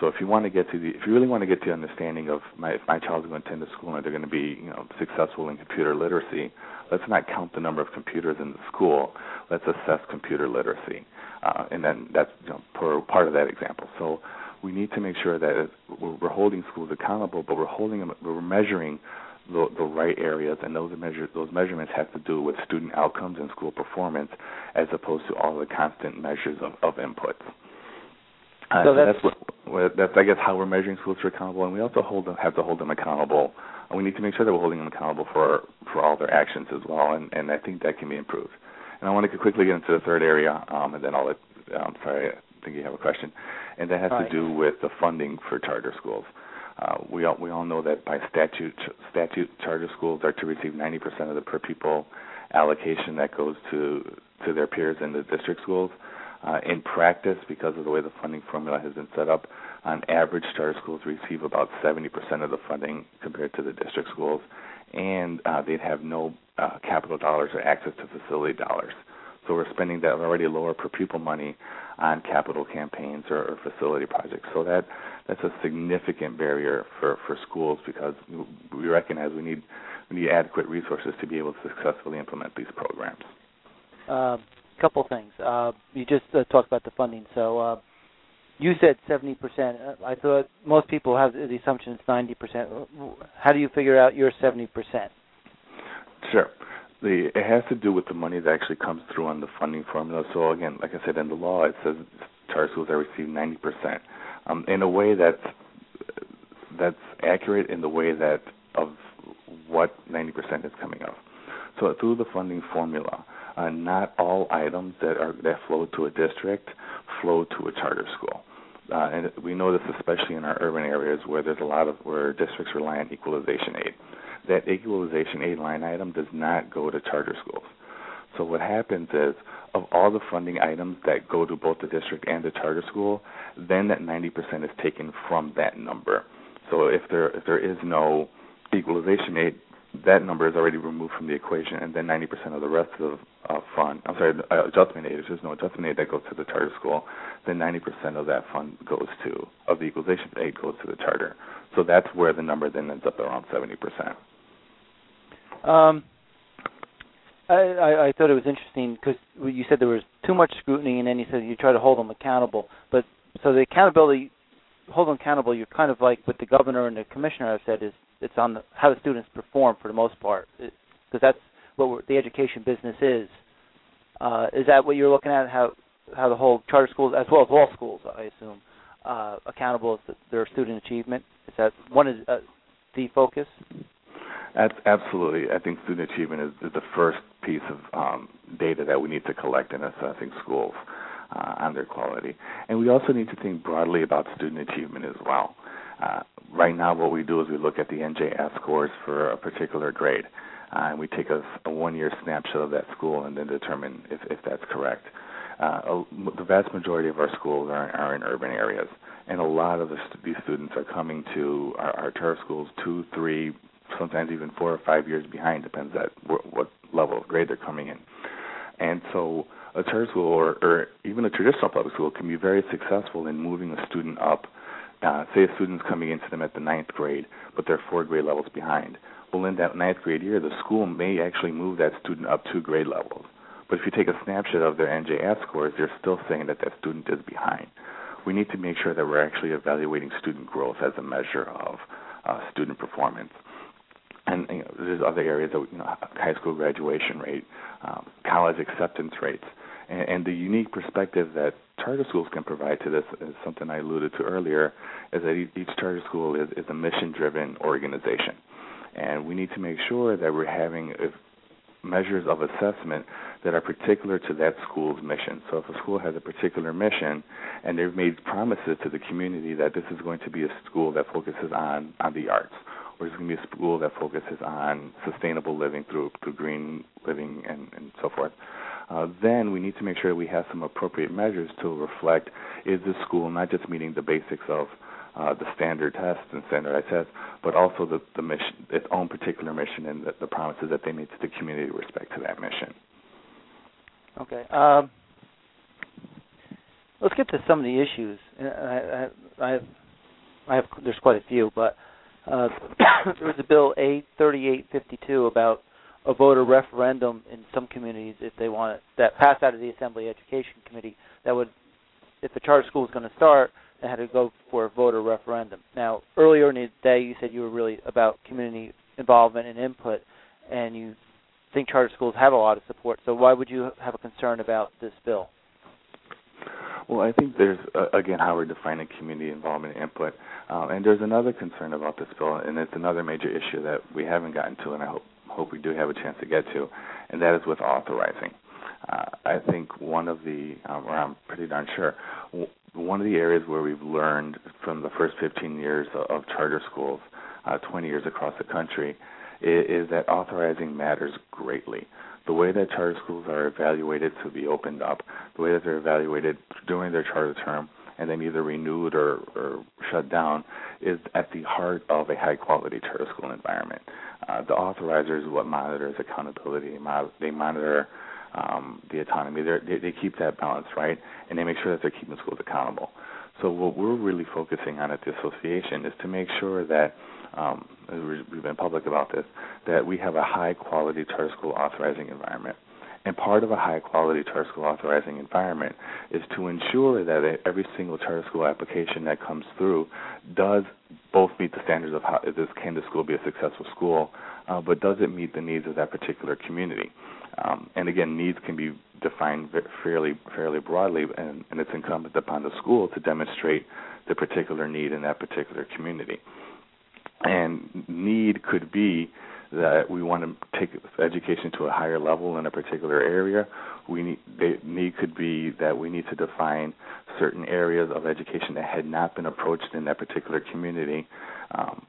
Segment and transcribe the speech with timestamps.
[0.00, 1.66] So if you want to get to the, if you really want to get to
[1.66, 4.24] the understanding of my, if my child's going to attend the school and they're going
[4.24, 6.52] to be, you know, successful in computer literacy,
[6.90, 9.12] let's not count the number of computers in the school.
[9.48, 11.06] Let's assess computer literacy,
[11.44, 13.86] uh, and then that's you know, per, part of that example.
[14.00, 14.18] So
[14.64, 15.70] we need to make sure that
[16.00, 18.98] we're holding schools accountable, but we're holding them, we're measuring
[19.50, 23.38] the, the right areas, and those measure, those measurements have to do with student outcomes
[23.40, 24.30] and school performance,
[24.74, 27.42] as opposed to all the constant measures of, of inputs.
[28.70, 31.72] Uh, so that's, that's what, that's I guess how we're measuring schools are accountable, and
[31.72, 33.52] we also hold them, have to hold them accountable.
[33.90, 36.32] And we need to make sure that we're holding them accountable for for all their
[36.32, 38.52] actions as well, and, and I think that can be improved.
[39.00, 41.36] And I want to quickly get into the third area, um, and then I'll let.
[41.76, 43.32] Um, sorry, I think you have a question,
[43.78, 46.24] and that has to do with the funding for charter schools.
[46.82, 48.74] Uh, we all we all know that by statute
[49.10, 52.06] statute charter schools are to receive 90% of the per pupil
[52.54, 54.02] allocation that goes to
[54.44, 55.90] to their peers in the district schools.
[56.44, 59.46] Uh, in practice, because of the way the funding formula has been set up,
[59.84, 62.08] on average, charter schools receive about 70%
[62.42, 64.40] of the funding compared to the district schools,
[64.92, 68.92] and uh, they'd have no uh, capital dollars or access to facility dollars.
[69.46, 71.56] So we're spending that already lower per pupil money
[71.98, 74.48] on capital campaigns or, or facility projects.
[74.52, 74.84] So that
[75.28, 78.14] that's a significant barrier for, for schools because
[78.74, 79.62] we recognize we need
[80.10, 83.22] we need adequate resources to be able to successfully implement these programs.
[84.08, 84.36] A uh,
[84.80, 85.32] couple things.
[85.42, 87.24] Uh, you just uh, talked about the funding.
[87.34, 87.80] So uh,
[88.58, 89.36] you said 70%.
[89.38, 92.86] Uh, I thought most people have the assumption it's 90%.
[93.40, 94.68] How do you figure out your 70%?
[96.30, 96.48] Sure.
[97.00, 99.84] The, it has to do with the money that actually comes through on the funding
[99.90, 100.24] formula.
[100.32, 101.96] So again, like I said in the law, it says
[102.48, 103.56] charter schools that receive 90%.
[104.46, 105.42] Um, in a way that's
[106.78, 108.42] that's accurate in the way that
[108.74, 108.88] of
[109.68, 111.14] what 90% is coming of.
[111.78, 113.24] So through the funding formula,
[113.56, 116.70] uh, not all items that are that flow to a district
[117.20, 118.42] flow to a charter school.
[118.92, 121.96] Uh, and we know this especially in our urban areas where there's a lot of
[122.02, 123.94] where districts rely on equalization aid.
[124.48, 127.64] That equalization aid line item does not go to charter schools.
[128.36, 129.34] So what happens is,
[129.74, 133.22] of all the funding items that go to both the district and the charter school,
[133.56, 136.24] then that 90% is taken from that number.
[136.70, 138.28] So if there if there is no
[138.74, 139.54] equalization aid,
[140.06, 143.18] that number is already removed from the equation, and then 90% of the rest of
[143.50, 146.34] uh, fund, I'm sorry, uh, adjustment aid, if there's no adjustment aid that goes to
[146.34, 147.04] the charter school,
[147.46, 151.36] then 90% of that fund goes to, of the equalization aid goes to the charter.
[151.76, 154.16] So that's where the number then ends up around 70%.
[155.68, 156.04] Um,
[157.48, 160.98] I, I, I thought it was interesting because you said there was too much scrutiny,
[160.98, 162.68] and then you said you try to hold them accountable.
[162.90, 163.04] But
[163.42, 164.30] so the accountability,
[164.90, 165.54] hold them accountable.
[165.54, 168.54] You're kind of like what the governor and the commissioner have said is it's on
[168.54, 171.38] the, how the students perform for the most part, because that's
[171.76, 173.28] what the education business is.
[174.20, 175.48] Uh, is that what you're looking at?
[175.48, 175.72] How
[176.16, 178.60] how the whole charter schools, as well as all schools, I assume,
[179.04, 181.24] uh, accountable to their student achievement?
[181.48, 182.38] Is that one is uh,
[182.94, 183.46] the focus?
[184.54, 185.50] Absolutely.
[185.50, 189.34] I think student achievement is the first piece of um, data that we need to
[189.34, 190.74] collect in assessing schools
[191.34, 192.36] uh, on their quality.
[192.68, 195.54] And we also need to think broadly about student achievement as well.
[196.02, 196.20] Uh,
[196.52, 199.36] right now, what we do is we look at the NJ ASK scores for a
[199.36, 200.24] particular grade,
[200.74, 204.20] uh, and we take a, a one-year snapshot of that school and then determine if,
[204.30, 205.04] if that's correct.
[205.60, 206.02] Uh,
[206.36, 208.88] the vast majority of our schools are, are in urban areas,
[209.28, 213.04] and a lot of the, these students are coming to our, our charter schools two,
[213.14, 213.52] three,
[213.98, 217.56] sometimes even four or five years behind, depends on what, what level of grade they're
[217.56, 217.98] coming in.
[218.78, 222.62] And so a charter school or, or even a traditional public school can be very
[222.70, 224.46] successful in moving a student up.
[225.02, 228.24] Uh, say a student's coming into them at the ninth grade, but they're four grade
[228.24, 228.98] levels behind.
[229.32, 232.60] Well, in that ninth grade year, the school may actually move that student up two
[232.60, 233.24] grade levels.
[233.68, 236.58] But if you take a snapshot of their NJ ASK scores, you're still saying that
[236.60, 237.66] that student is behind.
[238.26, 241.78] We need to make sure that we're actually evaluating student growth as a measure of
[242.24, 243.32] uh, student performance
[244.26, 247.44] and you know, there's other areas you know high school graduation rate,
[247.82, 249.44] um, college acceptance rates,
[249.88, 253.78] and, and the unique perspective that charter schools can provide to this is something I
[253.78, 254.72] alluded to earlier,
[255.12, 258.36] is that each charter school is, is a mission-driven organization,
[258.94, 260.94] and we need to make sure that we're having
[261.82, 263.04] measures of assessment
[263.44, 265.42] that are particular to that school's mission.
[265.50, 267.24] So if a school has a particular mission
[267.64, 270.92] and they've made promises to the community that this is going to be a school
[270.92, 272.54] that focuses on on the arts
[273.06, 277.42] it's going to be a school that focuses on sustainable living through through green living
[277.48, 278.32] and, and so forth.
[278.90, 282.28] Uh, then we need to make sure we have some appropriate measures to reflect
[282.66, 284.66] is this school not just meeting the basics of
[285.16, 287.10] uh, the standard tests and standardized tests,
[287.42, 290.92] but also the, the mission, its own particular mission and the, the promises that they
[290.92, 292.74] made to the community with respect to that mission.
[294.20, 294.42] Okay.
[294.50, 294.90] Um,
[297.00, 298.18] let's get to some of the issues.
[298.40, 299.08] I, I,
[299.40, 299.62] I have,
[300.48, 301.76] I have, there's quite a few, but
[302.26, 302.48] uh,
[303.18, 305.62] there was a bill A thirty eight fifty two about
[306.04, 309.70] a voter referendum in some communities if they want it, that passed out of the
[309.70, 311.48] Assembly Education Committee that would
[312.22, 315.02] if a charter school was going to start they had to go for a voter
[315.02, 315.60] referendum.
[315.74, 320.00] Now earlier in the day you said you were really about community involvement and input
[320.50, 320.94] and you
[321.54, 323.00] think charter schools have a lot of support.
[323.04, 325.28] So why would you have a concern about this bill?
[326.88, 330.14] Well, I think there's uh, again how we're defining community involvement and input,
[330.48, 334.04] um, and there's another concern about this bill, and it's another major issue that we
[334.04, 336.68] haven't gotten to, and I hope hope we do have a chance to get to,
[337.10, 338.32] and that is with authorizing.
[338.88, 341.94] Uh, I think one of the, um, or I'm pretty darn sure,
[342.74, 346.60] one of the areas where we've learned from the first 15 years of, of charter
[346.70, 347.00] schools,
[347.46, 348.96] uh, 20 years across the country,
[349.40, 351.86] is, is that authorizing matters greatly
[352.26, 355.02] the way that charter schools are evaluated to be opened up,
[355.36, 359.64] the way that they're evaluated during their charter term and then either renewed or, or
[359.90, 360.44] shut down
[360.80, 363.82] is at the heart of a high quality charter school environment.
[364.28, 366.70] Uh, the authorizer is what monitors accountability.
[367.20, 367.88] They monitor
[368.34, 369.42] um, the autonomy.
[369.42, 370.98] They, they keep that balance, right?
[371.28, 372.90] And they make sure that they're keeping schools accountable.
[373.40, 376.94] So what we're really focusing on at the association is to make sure that
[377.34, 377.68] um,
[378.32, 379.24] we've been public about this,
[379.66, 382.56] that we have a high quality charter school authorizing environment.
[383.04, 385.74] And part of a high quality charter school authorizing environment
[386.12, 389.88] is to ensure that every single charter school application that comes through
[390.36, 390.62] does
[391.12, 394.10] both meet the standards of how is this, can the school be a successful school,
[394.48, 396.92] uh, but does it meet the needs of that particular community?
[397.44, 399.50] Um, and again, needs can be defined
[399.82, 403.66] fairly fairly broadly, and, and it's incumbent upon the school to demonstrate
[404.08, 406.18] the particular need in that particular community.
[407.24, 409.10] And need could be
[409.52, 413.46] that we want to take education to a higher level in a particular area.
[413.88, 414.18] We need
[414.64, 416.72] need could be that we need to define
[417.18, 421.06] certain areas of education that had not been approached in that particular community.
[421.52, 421.84] Um,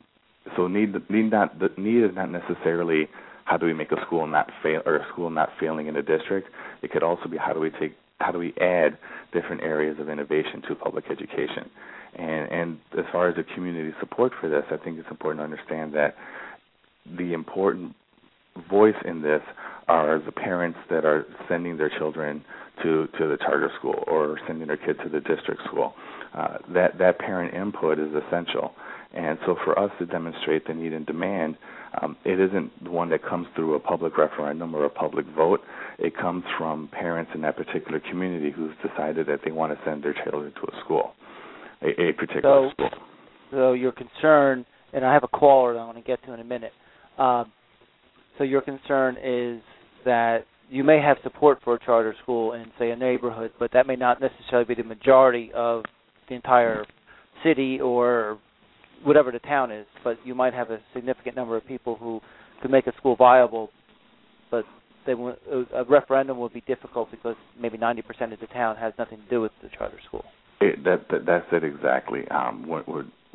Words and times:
so 0.56 0.67
need 0.67 0.93
need 1.10 1.32
not 1.32 1.58
the 1.60 1.69
need 1.78 2.04
is 2.04 2.12
not 2.13 2.30
necessarily 2.30 3.08
how 3.46 3.58
do 3.58 3.65
we 3.65 3.74
make 3.74 3.91
a 3.91 4.02
school 4.06 4.28
not 4.28 4.50
fail 4.62 4.82
or 4.86 4.98
a 4.98 5.08
school 5.12 5.30
not 5.30 5.50
failing 5.60 5.88
in 5.88 5.96
a 5.96 6.04
district. 6.04 6.50
It 6.82 6.91
could 6.91 7.04
also 7.04 7.28
be 7.30 7.38
how 7.38 7.54
do 7.54 7.60
we 7.60 7.69
take 7.69 7.96
how 8.19 8.32
do 8.32 8.39
we 8.39 8.54
add 8.60 8.98
different 9.32 9.63
areas 9.63 10.00
of 10.00 10.10
innovation 10.10 10.62
to 10.67 10.76
public 10.76 11.06
education. 11.10 11.69
And 12.17 12.52
and 12.52 12.80
as 12.97 13.06
far 13.12 13.30
as 13.30 13.36
the 13.36 13.43
community 13.43 13.93
support 13.99 14.32
for 14.39 14.49
this, 14.49 14.63
I 14.71 14.78
think 14.78 14.99
it's 14.99 15.10
important 15.10 15.39
to 15.39 15.43
understand 15.43 15.93
that 15.93 16.15
the 17.17 17.34
important 17.34 17.95
voice 18.69 18.95
in 19.06 19.21
this 19.21 19.41
are 19.88 20.19
the 20.19 20.32
parents 20.32 20.78
that 20.89 21.06
are 21.06 21.26
sending 21.49 21.78
their 21.78 21.91
children 21.97 22.43
to 22.84 23.08
to 23.19 23.28
the 23.28 23.38
charter 23.38 23.71
school 23.78 24.04
or 24.08 24.39
sending 24.47 24.67
their 24.67 24.78
kids 24.78 24.99
to 25.04 25.10
the 25.10 25.19
district 25.19 25.62
school. 25.67 25.93
Uh, 26.34 26.58
that 26.73 26.97
that 26.97 27.19
parent 27.19 27.54
input 27.54 27.99
is 27.99 28.10
essential. 28.28 28.73
And 29.13 29.38
so 29.45 29.56
for 29.63 29.78
us 29.78 29.91
to 29.99 30.08
demonstrate 30.08 30.65
the 30.65 30.73
need 30.73 30.91
and 30.91 31.06
demand, 31.06 31.56
um, 32.02 32.17
it 32.26 32.39
isn't 32.39 32.71
one 32.89 33.10
that 33.10 33.23
comes 33.23 33.45
through 33.56 33.76
a 33.76 33.80
public 33.80 34.17
referendum 34.17 34.73
or 34.73 34.86
a 34.86 34.89
public 34.89 35.28
vote. 35.36 35.62
It 35.99 36.17
comes 36.17 36.43
from 36.58 36.89
parents 36.91 37.32
in 37.36 37.41
that 37.41 37.56
particular 37.56 37.99
community 37.99 38.49
who's 38.49 38.73
decided 38.82 39.28
that 39.28 39.41
they 39.45 39.52
want 39.52 39.71
to 39.71 39.86
send 39.86 40.04
their 40.04 40.15
children 40.23 40.52
to 40.54 40.62
a 40.62 40.80
school, 40.84 41.13
a, 41.84 42.10
a 42.10 42.13
particular 42.13 42.69
so, 42.69 42.72
school. 42.72 42.89
So 43.52 43.74
your 43.74 43.91
concern, 43.91 44.65
and 44.93 45.06
I 45.06 45.13
have 45.13 45.24
a 45.24 45.28
caller 45.28 45.74
that 45.74 45.80
I 45.80 45.86
want 45.86 45.98
to 45.98 46.04
get 46.04 46.24
to 46.26 46.34
in 46.34 46.39
a 46.39 46.43
minute. 46.43 46.72
Um, 47.17 47.52
so 48.38 48.43
your 48.43 48.62
concern 48.62 49.17
is 49.24 49.62
that 50.06 50.46
you 50.69 50.84
may 50.84 51.00
have 51.00 51.17
support 51.24 51.60
for 51.63 51.76
a 51.76 51.86
charter 51.86 52.15
school 52.24 52.54
in, 52.54 52.65
say, 52.80 52.91
a 52.91 52.96
neighborhood, 52.96 53.52
but 53.60 53.72
that 53.74 53.86
may 53.86 53.96
not 53.96 54.19
necessarily 54.19 54.65
be 54.65 54.74
the 54.74 54.88
majority 54.88 55.52
of 55.54 55.84
the 56.30 56.36
entire 56.36 56.86
city 57.43 57.80
or 57.80 58.39
whatever 59.04 59.32
the 59.32 59.39
town 59.39 59.72
is. 59.72 59.86
But 60.04 60.17
you 60.26 60.34
might 60.34 60.54
have 60.54 60.72
a 60.72 60.80
significant 60.93 61.36
number 61.36 61.56
of 61.58 61.67
people 61.67 61.96
who 61.96 62.22
could 62.62 62.72
make 62.72 62.88
a 62.88 62.96
school 62.98 63.15
viable, 63.15 63.69
but 64.50 64.65
they 65.06 65.13
a 65.13 65.84
referendum 65.84 66.39
would 66.39 66.54
be 66.54 66.62
difficult 66.62 67.12
because 67.12 67.36
maybe 67.60 67.78
90% 67.78 68.34
of 68.34 68.39
the 68.39 68.48
town 68.48 68.78
has 68.78 68.93
nothing 68.98 69.19
to 69.19 69.30
do 69.30 69.41
with 69.41 69.52
the 69.62 69.69
charter 69.78 70.00
school. 70.08 70.24
It, 70.63 70.84
that, 70.86 71.10
that 71.10 71.26
that's 71.26 71.45
it 71.52 71.63
exactly. 71.63 72.28
Um, 72.30 72.67
when, 72.67 72.84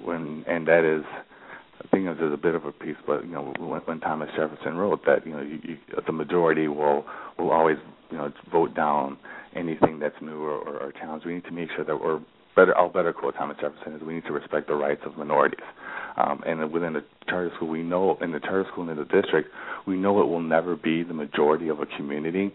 when 0.02 0.44
and 0.46 0.66
that 0.66 0.84
is 0.84 1.04
I 1.80 1.86
think 1.88 2.04
there's 2.18 2.32
a 2.32 2.36
bit 2.36 2.54
of 2.54 2.64
a 2.64 2.72
piece, 2.72 2.96
but 3.06 3.24
you 3.24 3.32
know, 3.32 3.54
when, 3.58 3.80
when 3.82 4.00
Thomas 4.00 4.28
Jefferson 4.36 4.76
wrote 4.76 5.04
that, 5.06 5.26
you 5.26 5.32
know, 5.32 5.42
you, 5.42 5.58
you, 5.62 5.76
the 6.06 6.12
majority 6.12 6.68
will 6.68 7.04
will 7.38 7.50
always, 7.50 7.76
you 8.10 8.18
know, 8.18 8.32
vote 8.50 8.74
down 8.74 9.18
anything 9.54 9.98
that's 9.98 10.14
new 10.20 10.42
or, 10.42 10.58
or, 10.58 10.76
or 10.78 10.92
challenged. 10.92 11.26
We 11.26 11.34
need 11.34 11.44
to 11.44 11.52
make 11.52 11.68
sure 11.76 11.84
that 11.84 11.96
we're 11.96 12.20
better. 12.56 12.76
I'll 12.76 12.88
better 12.88 13.12
quote 13.12 13.34
Thomas 13.36 13.56
Jefferson 13.60 13.94
is 13.94 14.02
we 14.02 14.14
need 14.14 14.24
to 14.24 14.32
respect 14.32 14.66
the 14.66 14.74
rights 14.74 15.02
of 15.06 15.16
minorities. 15.16 15.60
Um, 16.16 16.42
and 16.44 16.72
within 16.72 16.94
the 16.94 17.04
charter 17.28 17.52
school, 17.56 17.68
we 17.68 17.82
know 17.82 18.18
in 18.20 18.32
the 18.32 18.40
charter 18.40 18.66
school 18.72 18.88
and 18.88 18.98
in 18.98 19.06
the 19.06 19.22
district, 19.22 19.50
we 19.86 19.96
know 19.96 20.20
it 20.20 20.26
will 20.26 20.42
never 20.42 20.74
be 20.74 21.04
the 21.04 21.14
majority 21.14 21.68
of 21.68 21.78
a 21.78 21.86
community 21.96 22.52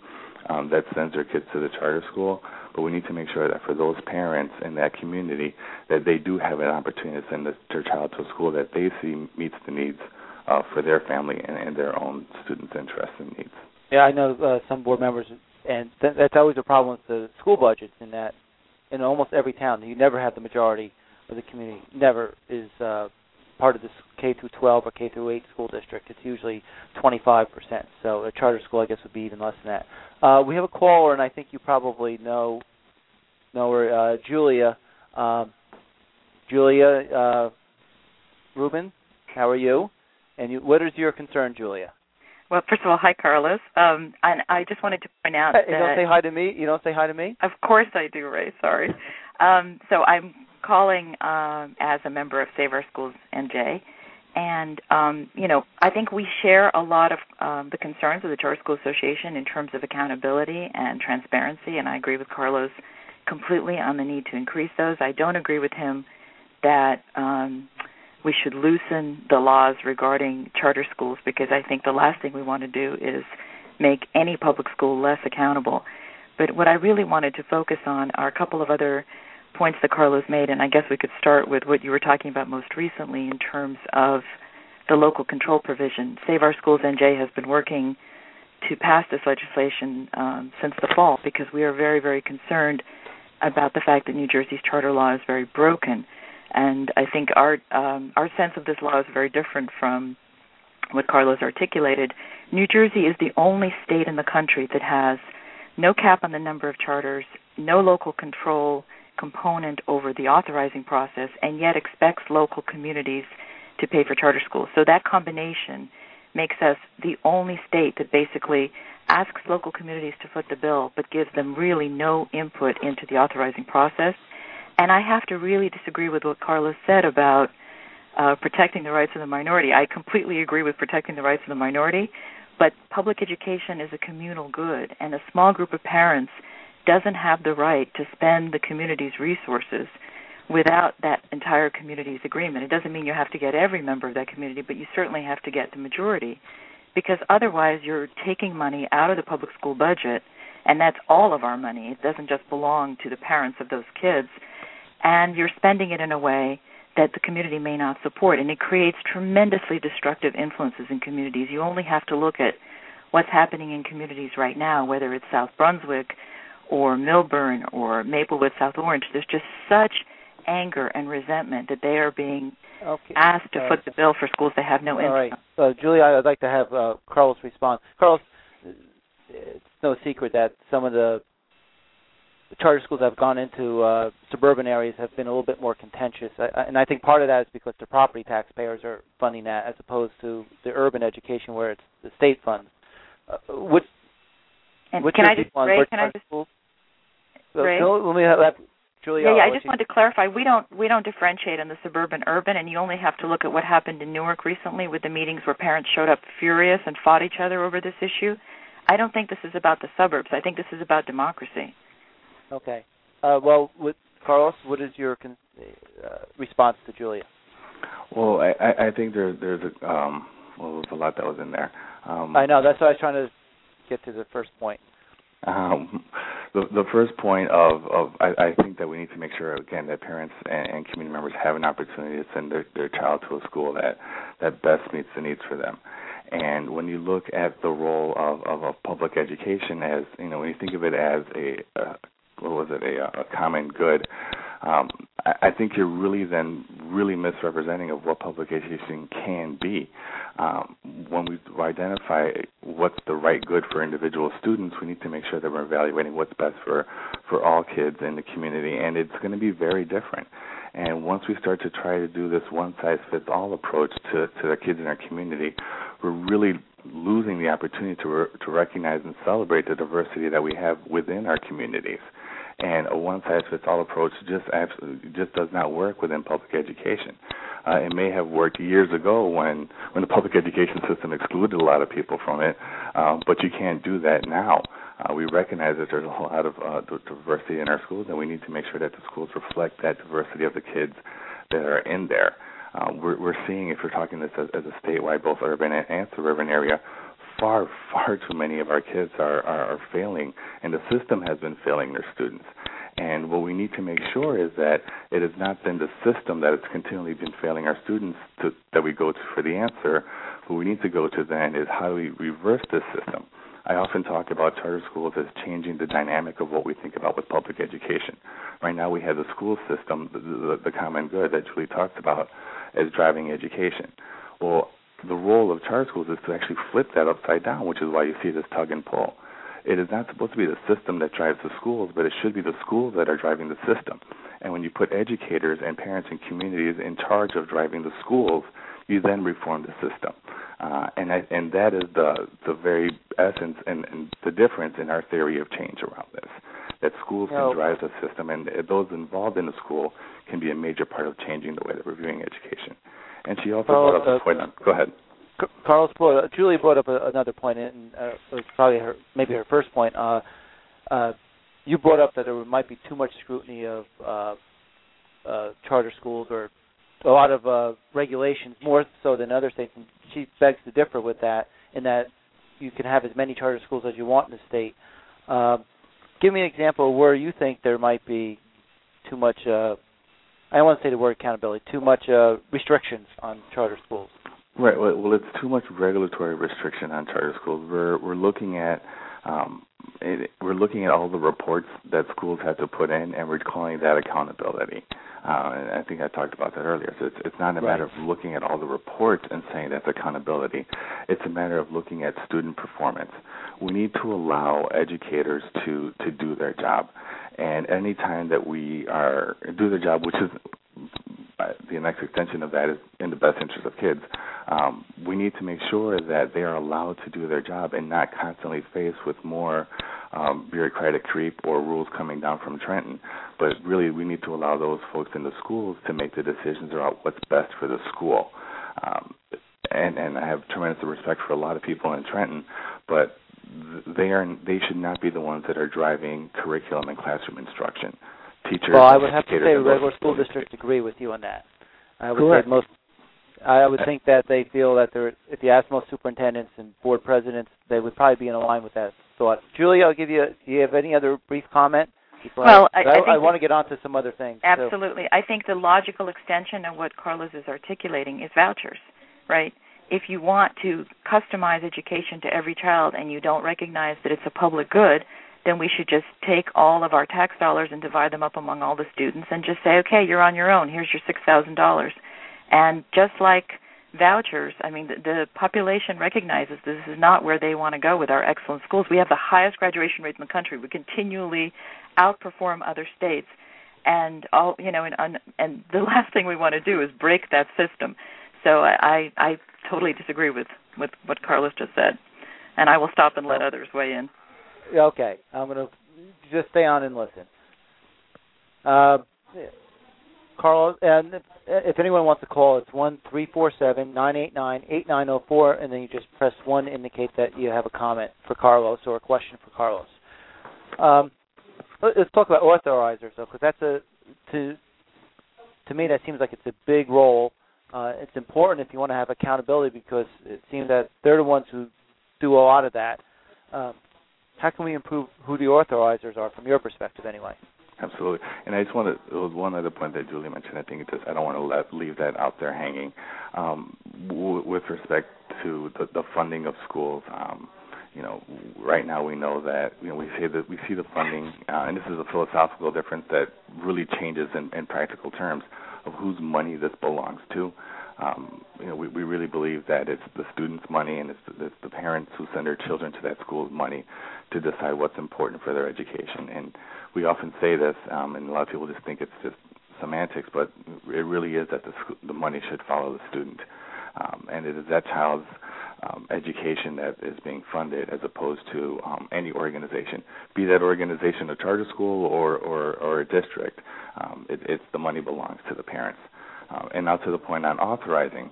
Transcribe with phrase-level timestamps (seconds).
[0.49, 2.41] um, that sends their kids to the charter school
[2.75, 5.55] but we need to make sure that for those parents in that community
[5.89, 8.89] that they do have an opportunity to send their child to a school that they
[9.01, 9.99] see meets the needs
[10.47, 13.53] uh, for their family and, and their own students' interests and needs.
[13.91, 15.27] Yeah, I know uh, some board members,
[15.69, 17.93] and th- that's always a problem with the school budgets.
[17.99, 18.33] In that,
[18.91, 20.91] in almost every town, you never have the majority
[21.29, 21.81] of the community.
[21.95, 23.07] Never is uh,
[23.63, 26.09] part of this K through 12 or K through 8 school district.
[26.09, 26.61] It's usually
[27.01, 27.45] 25%.
[28.03, 30.27] So a charter school, I guess, would be even less than that.
[30.27, 32.61] Uh, we have a caller, and I think you probably know
[33.53, 34.77] know her, uh, Julia.
[35.15, 35.53] Um,
[36.49, 37.49] Julia uh,
[38.53, 38.91] Rubin,
[39.33, 39.89] how are you?
[40.37, 41.93] And you, what is your concern, Julia?
[42.51, 43.61] Well, first of all, hi, Carlos.
[43.77, 46.53] Um, and I just wanted to point out you don't say hi to me.
[46.57, 47.37] You don't say hi to me.
[47.41, 48.51] Of course I do, Ray.
[48.59, 48.89] Sorry.
[49.39, 53.81] Um, so I'm calling um, as a member of Save Our Schools NJ,
[54.35, 58.29] and um, you know I think we share a lot of um, the concerns of
[58.29, 62.71] the Charter School Association in terms of accountability and transparency, and I agree with Carlos
[63.27, 64.97] completely on the need to increase those.
[64.99, 66.05] I don't agree with him
[66.61, 67.67] that um,
[68.23, 72.41] we should loosen the laws regarding charter schools because I think the last thing we
[72.41, 73.23] want to do is
[73.79, 75.83] make any public school less accountable.
[76.37, 79.05] But what I really wanted to focus on are a couple of other
[79.53, 82.31] points that Carlos made, and I guess we could start with what you were talking
[82.31, 84.21] about most recently in terms of
[84.89, 86.17] the local control provision.
[86.27, 87.95] Save Our Schools NJ has been working
[88.69, 92.83] to pass this legislation um, since the fall because we are very, very concerned
[93.41, 96.05] about the fact that New Jersey's charter law is very broken.
[96.53, 100.15] And I think our um, our sense of this law is very different from
[100.91, 102.13] what Carlos articulated.
[102.51, 105.17] New Jersey is the only state in the country that has
[105.77, 107.25] no cap on the number of charters,
[107.57, 108.85] no local control,
[109.17, 113.23] component over the authorizing process and yet expects local communities
[113.79, 114.69] to pay for charter schools.
[114.75, 115.89] So that combination
[116.35, 118.71] makes us the only state that basically
[119.09, 123.15] asks local communities to foot the bill but gives them really no input into the
[123.15, 124.15] authorizing process.
[124.77, 127.49] And I have to really disagree with what Carlos said about
[128.17, 129.73] uh, protecting the rights of the minority.
[129.73, 132.09] I completely agree with protecting the rights of the minority,
[132.59, 136.31] but public education is a communal good, and a small group of parents
[136.85, 139.87] doesn't have the right to spend the community's resources
[140.49, 142.63] without that entire community's agreement.
[142.63, 145.23] It doesn't mean you have to get every member of that community, but you certainly
[145.23, 146.39] have to get the majority
[146.95, 150.21] because otherwise you're taking money out of the public school budget
[150.65, 151.87] and that's all of our money.
[151.89, 154.27] It doesn't just belong to the parents of those kids
[155.03, 156.59] and you're spending it in a way
[156.95, 161.47] that the community may not support and it creates tremendously destructive influences in communities.
[161.49, 162.53] You only have to look at
[163.11, 166.11] what's happening in communities right now, whether it's South Brunswick
[166.73, 169.93] or Millburn or Maplewood South Orange, there's just such
[170.47, 172.51] anger and resentment that they are being
[172.83, 173.13] okay.
[173.15, 175.11] asked to foot the bill for schools they have no income.
[175.11, 177.79] All right, uh, Julia, I'd like to have uh, Carlos respond.
[177.99, 178.21] Carlos,
[179.29, 181.21] it's no secret that some of the
[182.59, 185.75] charter schools that have gone into uh, suburban areas have been a little bit more
[185.75, 189.43] contentious, I, and I think part of that is because the property taxpayers are funding
[189.43, 192.69] that, as opposed to the urban education where it's the state funds.
[193.29, 193.83] Uh, what
[194.91, 196.47] and can I just Ray, can I just schools?
[197.61, 197.79] Ray?
[197.79, 198.55] So, let me have, have
[199.03, 199.27] Julia.
[199.27, 199.43] Yeah, yeah.
[199.43, 200.27] I just wanted to clarify.
[200.27, 203.45] We don't we don't differentiate in the suburban urban, and you only have to look
[203.45, 206.95] at what happened in Newark recently with the meetings where parents showed up furious and
[207.03, 208.35] fought each other over this issue.
[208.87, 210.29] I don't think this is about the suburbs.
[210.31, 211.73] I think this is about democracy.
[212.51, 212.85] Okay.
[213.21, 215.37] Uh, well, with Carlos, what is your con-
[216.03, 217.23] uh, response to Julia?
[218.15, 220.27] Well, I, I think there, there's a um,
[220.59, 221.71] well, there's a lot that was in there.
[222.05, 222.61] Um, I know.
[222.61, 223.31] That's why I was trying to
[223.89, 224.79] get to the first point.
[225.45, 226.03] Um,
[226.53, 229.55] the the first point of of I, I think that we need to make sure
[229.55, 233.21] again that parents and, and community members have an opportunity to send their, their child
[233.29, 233.97] to a school that
[234.41, 235.77] that best meets the needs for them.
[236.31, 240.39] And when you look at the role of, of a public education as you know,
[240.39, 241.97] when you think of it as a, a
[242.39, 244.07] what was it, a, a common good,
[244.63, 244.89] um,
[245.25, 249.89] I, I think you're really then really misrepresenting of what public education can be.
[250.39, 250.75] Um,
[251.09, 252.29] when we identify
[252.61, 256.15] what's the right good for individual students, we need to make sure that we're evaluating
[256.15, 256.85] what's best for
[257.29, 260.27] for all kids in the community, and it's going to be very different.
[260.73, 264.27] And once we start to try to do this one size fits all approach to
[264.27, 265.55] to the kids in our community,
[266.03, 266.53] we're really
[266.85, 271.25] losing the opportunity to re- to recognize and celebrate the diversity that we have within
[271.27, 271.99] our communities.
[272.63, 276.53] And a one size fits all approach just absolutely just does not work within public
[276.55, 277.19] education.
[277.67, 281.63] Uh, it may have worked years ago when when the public education system excluded a
[281.63, 282.55] lot of people from it,
[282.95, 284.61] um, but you can't do that now.
[284.99, 288.17] Uh, we recognize that there's a whole lot of uh, diversity in our schools, and
[288.17, 290.93] we need to make sure that the schools reflect that diversity of the kids
[291.51, 292.35] that are in there.
[292.75, 295.85] Uh, we're, we're seeing, if we're talking this as, as a statewide, both urban and,
[295.89, 296.79] and suburban area,
[297.39, 301.37] far, far too many of our kids are, are, are failing, and the system has
[301.39, 302.45] been failing their students.
[302.97, 306.41] And what we need to make sure is that it has not been the system
[306.41, 310.03] that has continually been failing our students to, that we go to for the answer.
[310.47, 313.25] What we need to go to then is how do we reverse this system?
[313.65, 317.15] I often talk about charter schools as changing the dynamic of what we think about
[317.15, 318.17] with public education.
[318.61, 321.93] Right now, we have the school system, the, the, the common good that Julie talks
[321.97, 322.27] about,
[322.75, 323.91] as driving education.
[324.41, 324.69] Well,
[325.07, 328.03] the role of charter schools is to actually flip that upside down, which is why
[328.03, 329.13] you see this tug and pull.
[329.65, 332.33] It is not supposed to be the system that drives the schools, but it should
[332.33, 334.01] be the schools that are driving the system.
[334.41, 338.43] And when you put educators and parents and communities in charge of driving the schools,
[338.87, 340.13] you then reform the system.
[340.59, 344.89] Uh, and I, and that is the the very essence and, and the difference in
[344.89, 346.29] our theory of change around this.
[346.81, 349.93] That schools can drive the system, and those involved in the school
[350.29, 352.75] can be a major part of changing the way that we're viewing education.
[353.25, 354.41] And she also brought up a point.
[354.41, 354.91] On, go ahead.
[355.65, 359.33] Carlos brought, Julie brought up a, another point, and uh, it was probably her, maybe
[359.33, 359.95] her first point.
[359.95, 360.21] Uh,
[360.91, 361.13] uh,
[361.65, 364.35] you brought up that there might be too much scrutiny of uh,
[365.27, 366.49] uh, charter schools or
[367.05, 369.71] a lot of uh, regulations, more so than other states.
[369.75, 372.07] And she begs to differ with that, in that
[372.59, 374.75] you can have as many charter schools as you want in the state.
[375.27, 375.57] Uh,
[376.21, 378.39] give me an example of where you think there might be
[379.09, 379.37] too much.
[379.47, 379.75] Uh,
[380.53, 381.65] I don't want to say the word accountability.
[381.71, 384.09] Too much uh, restrictions on charter schools.
[384.57, 384.77] Right.
[384.77, 387.67] Well, it's too much regulatory restriction on charter schools.
[387.69, 388.83] We're we're looking at
[389.25, 389.63] um,
[389.99, 393.39] it, we're looking at all the reports that schools have to put in, and we're
[393.39, 394.83] calling that accountability.
[395.25, 396.93] Uh, and I think I talked about that earlier.
[396.99, 397.71] So it's it's not a right.
[397.71, 400.67] matter of looking at all the reports and saying that's accountability.
[401.09, 403.11] It's a matter of looking at student performance.
[403.59, 406.89] We need to allow educators to to do their job,
[407.37, 410.29] and any time that we are do their job, which is
[411.39, 413.99] uh, the next extension of that is in the best interest of kids.
[414.47, 417.89] Um, we need to make sure that they are allowed to do their job and
[417.89, 419.67] not constantly faced with more
[420.11, 422.99] um, bureaucratic creep or rules coming down from Trenton.
[423.39, 426.71] But really, we need to allow those folks in the schools to make the decisions
[426.71, 428.29] about what's best for the school.
[428.85, 429.15] Um,
[429.71, 432.45] and and I have tremendous respect for a lot of people in Trenton,
[432.87, 433.17] but
[433.97, 437.95] they are they should not be the ones that are driving curriculum and classroom instruction
[438.49, 438.69] teachers.
[438.73, 441.45] Well, I would have to say regular school districts agree with you on that.
[441.99, 442.45] I would Correct.
[442.45, 442.67] say most.
[443.45, 446.73] I would uh, think that they feel that they're, if you ask most superintendents and
[446.81, 449.39] board presidents, they would probably be in line with that thought.
[449.57, 450.25] Julie, I'll give you.
[450.45, 451.89] Do you have any other brief comment?
[452.37, 454.39] Well, I, I, I, I want to get on to some other things.
[454.45, 455.03] Absolutely.
[455.11, 458.77] I think the logical extension of what Carlos is articulating is vouchers,
[459.27, 459.53] right?
[459.89, 464.21] If you want to customize education to every child and you don't recognize that it's
[464.25, 465.03] a public good,
[465.45, 468.61] then we should just take all of our tax dollars and divide them up among
[468.61, 470.69] all the students and just say, okay, you're on your own.
[470.69, 471.93] Here's your six thousand dollars.
[472.51, 473.51] And just like
[473.97, 477.97] vouchers, I mean, the, the population recognizes this is not where they want to go
[477.97, 478.85] with our excellent schools.
[478.89, 480.57] We have the highest graduation rate in the country.
[480.57, 481.53] We continually
[481.97, 483.27] outperform other states,
[483.85, 487.29] and all you know, and and the last thing we want to do is break
[487.31, 487.95] that system.
[488.43, 489.37] So I I
[489.69, 490.47] totally disagree with
[490.77, 491.97] with what Carlos just said,
[492.57, 494.09] and I will stop and let others weigh in.
[494.75, 495.67] Okay, I'm gonna
[496.31, 497.23] just stay on and listen.
[498.65, 498.99] Uh,
[500.37, 504.33] Carlos, and if, if anyone wants to call, it's one three four seven nine eight
[504.33, 507.49] nine eight nine zero four, and then you just press one to indicate that you
[507.49, 509.87] have a comment for Carlos or a question for Carlos.
[510.79, 511.11] Um,
[511.81, 513.79] let's talk about authorizers, though, because that's a
[514.31, 514.55] to
[515.67, 517.31] to me that seems like it's a big role.
[517.73, 521.23] Uh, it's important if you want to have accountability because it seems that they're the
[521.23, 521.67] ones who
[522.21, 522.99] do a lot of that.
[523.51, 523.73] Um,
[524.37, 527.33] how can we improve who the authorizers are from your perspective, anyway?
[527.81, 528.19] Absolutely.
[528.45, 530.57] And I just want to, there was one other point that Julie mentioned.
[530.57, 532.93] I think it just, I don't want to let, leave that out there hanging.
[533.35, 533.75] Um,
[534.07, 535.07] w- with respect
[535.41, 537.49] to the, the funding of schools, um,
[537.95, 538.23] you know,
[538.59, 541.65] right now we know that you know we say that we see the funding, uh,
[541.67, 543.27] and this is a philosophical difference that
[543.63, 545.43] really changes in, in practical terms
[545.85, 547.51] of whose money this belongs to.
[547.99, 551.55] Um, you know, we, we really believe that it's the students' money and it's, it's
[551.61, 553.85] the parents who send their children to that school's money
[554.31, 556.29] to decide what's important for their education.
[556.33, 556.55] And
[556.95, 559.35] we often say this, um, and a lot of people just think it's just
[559.79, 560.51] semantics, but
[560.87, 561.73] it really is that the,
[562.05, 563.41] the money should follow the student,
[563.99, 565.27] um, and it is that child's
[565.83, 570.03] um, education that is being funded as opposed to um, any organization,
[570.35, 573.59] be that organization a charter school or or, or a district.
[573.99, 575.99] Um, it, it's the money belongs to the parents.
[576.49, 578.31] Um, and now to the point on authorizing,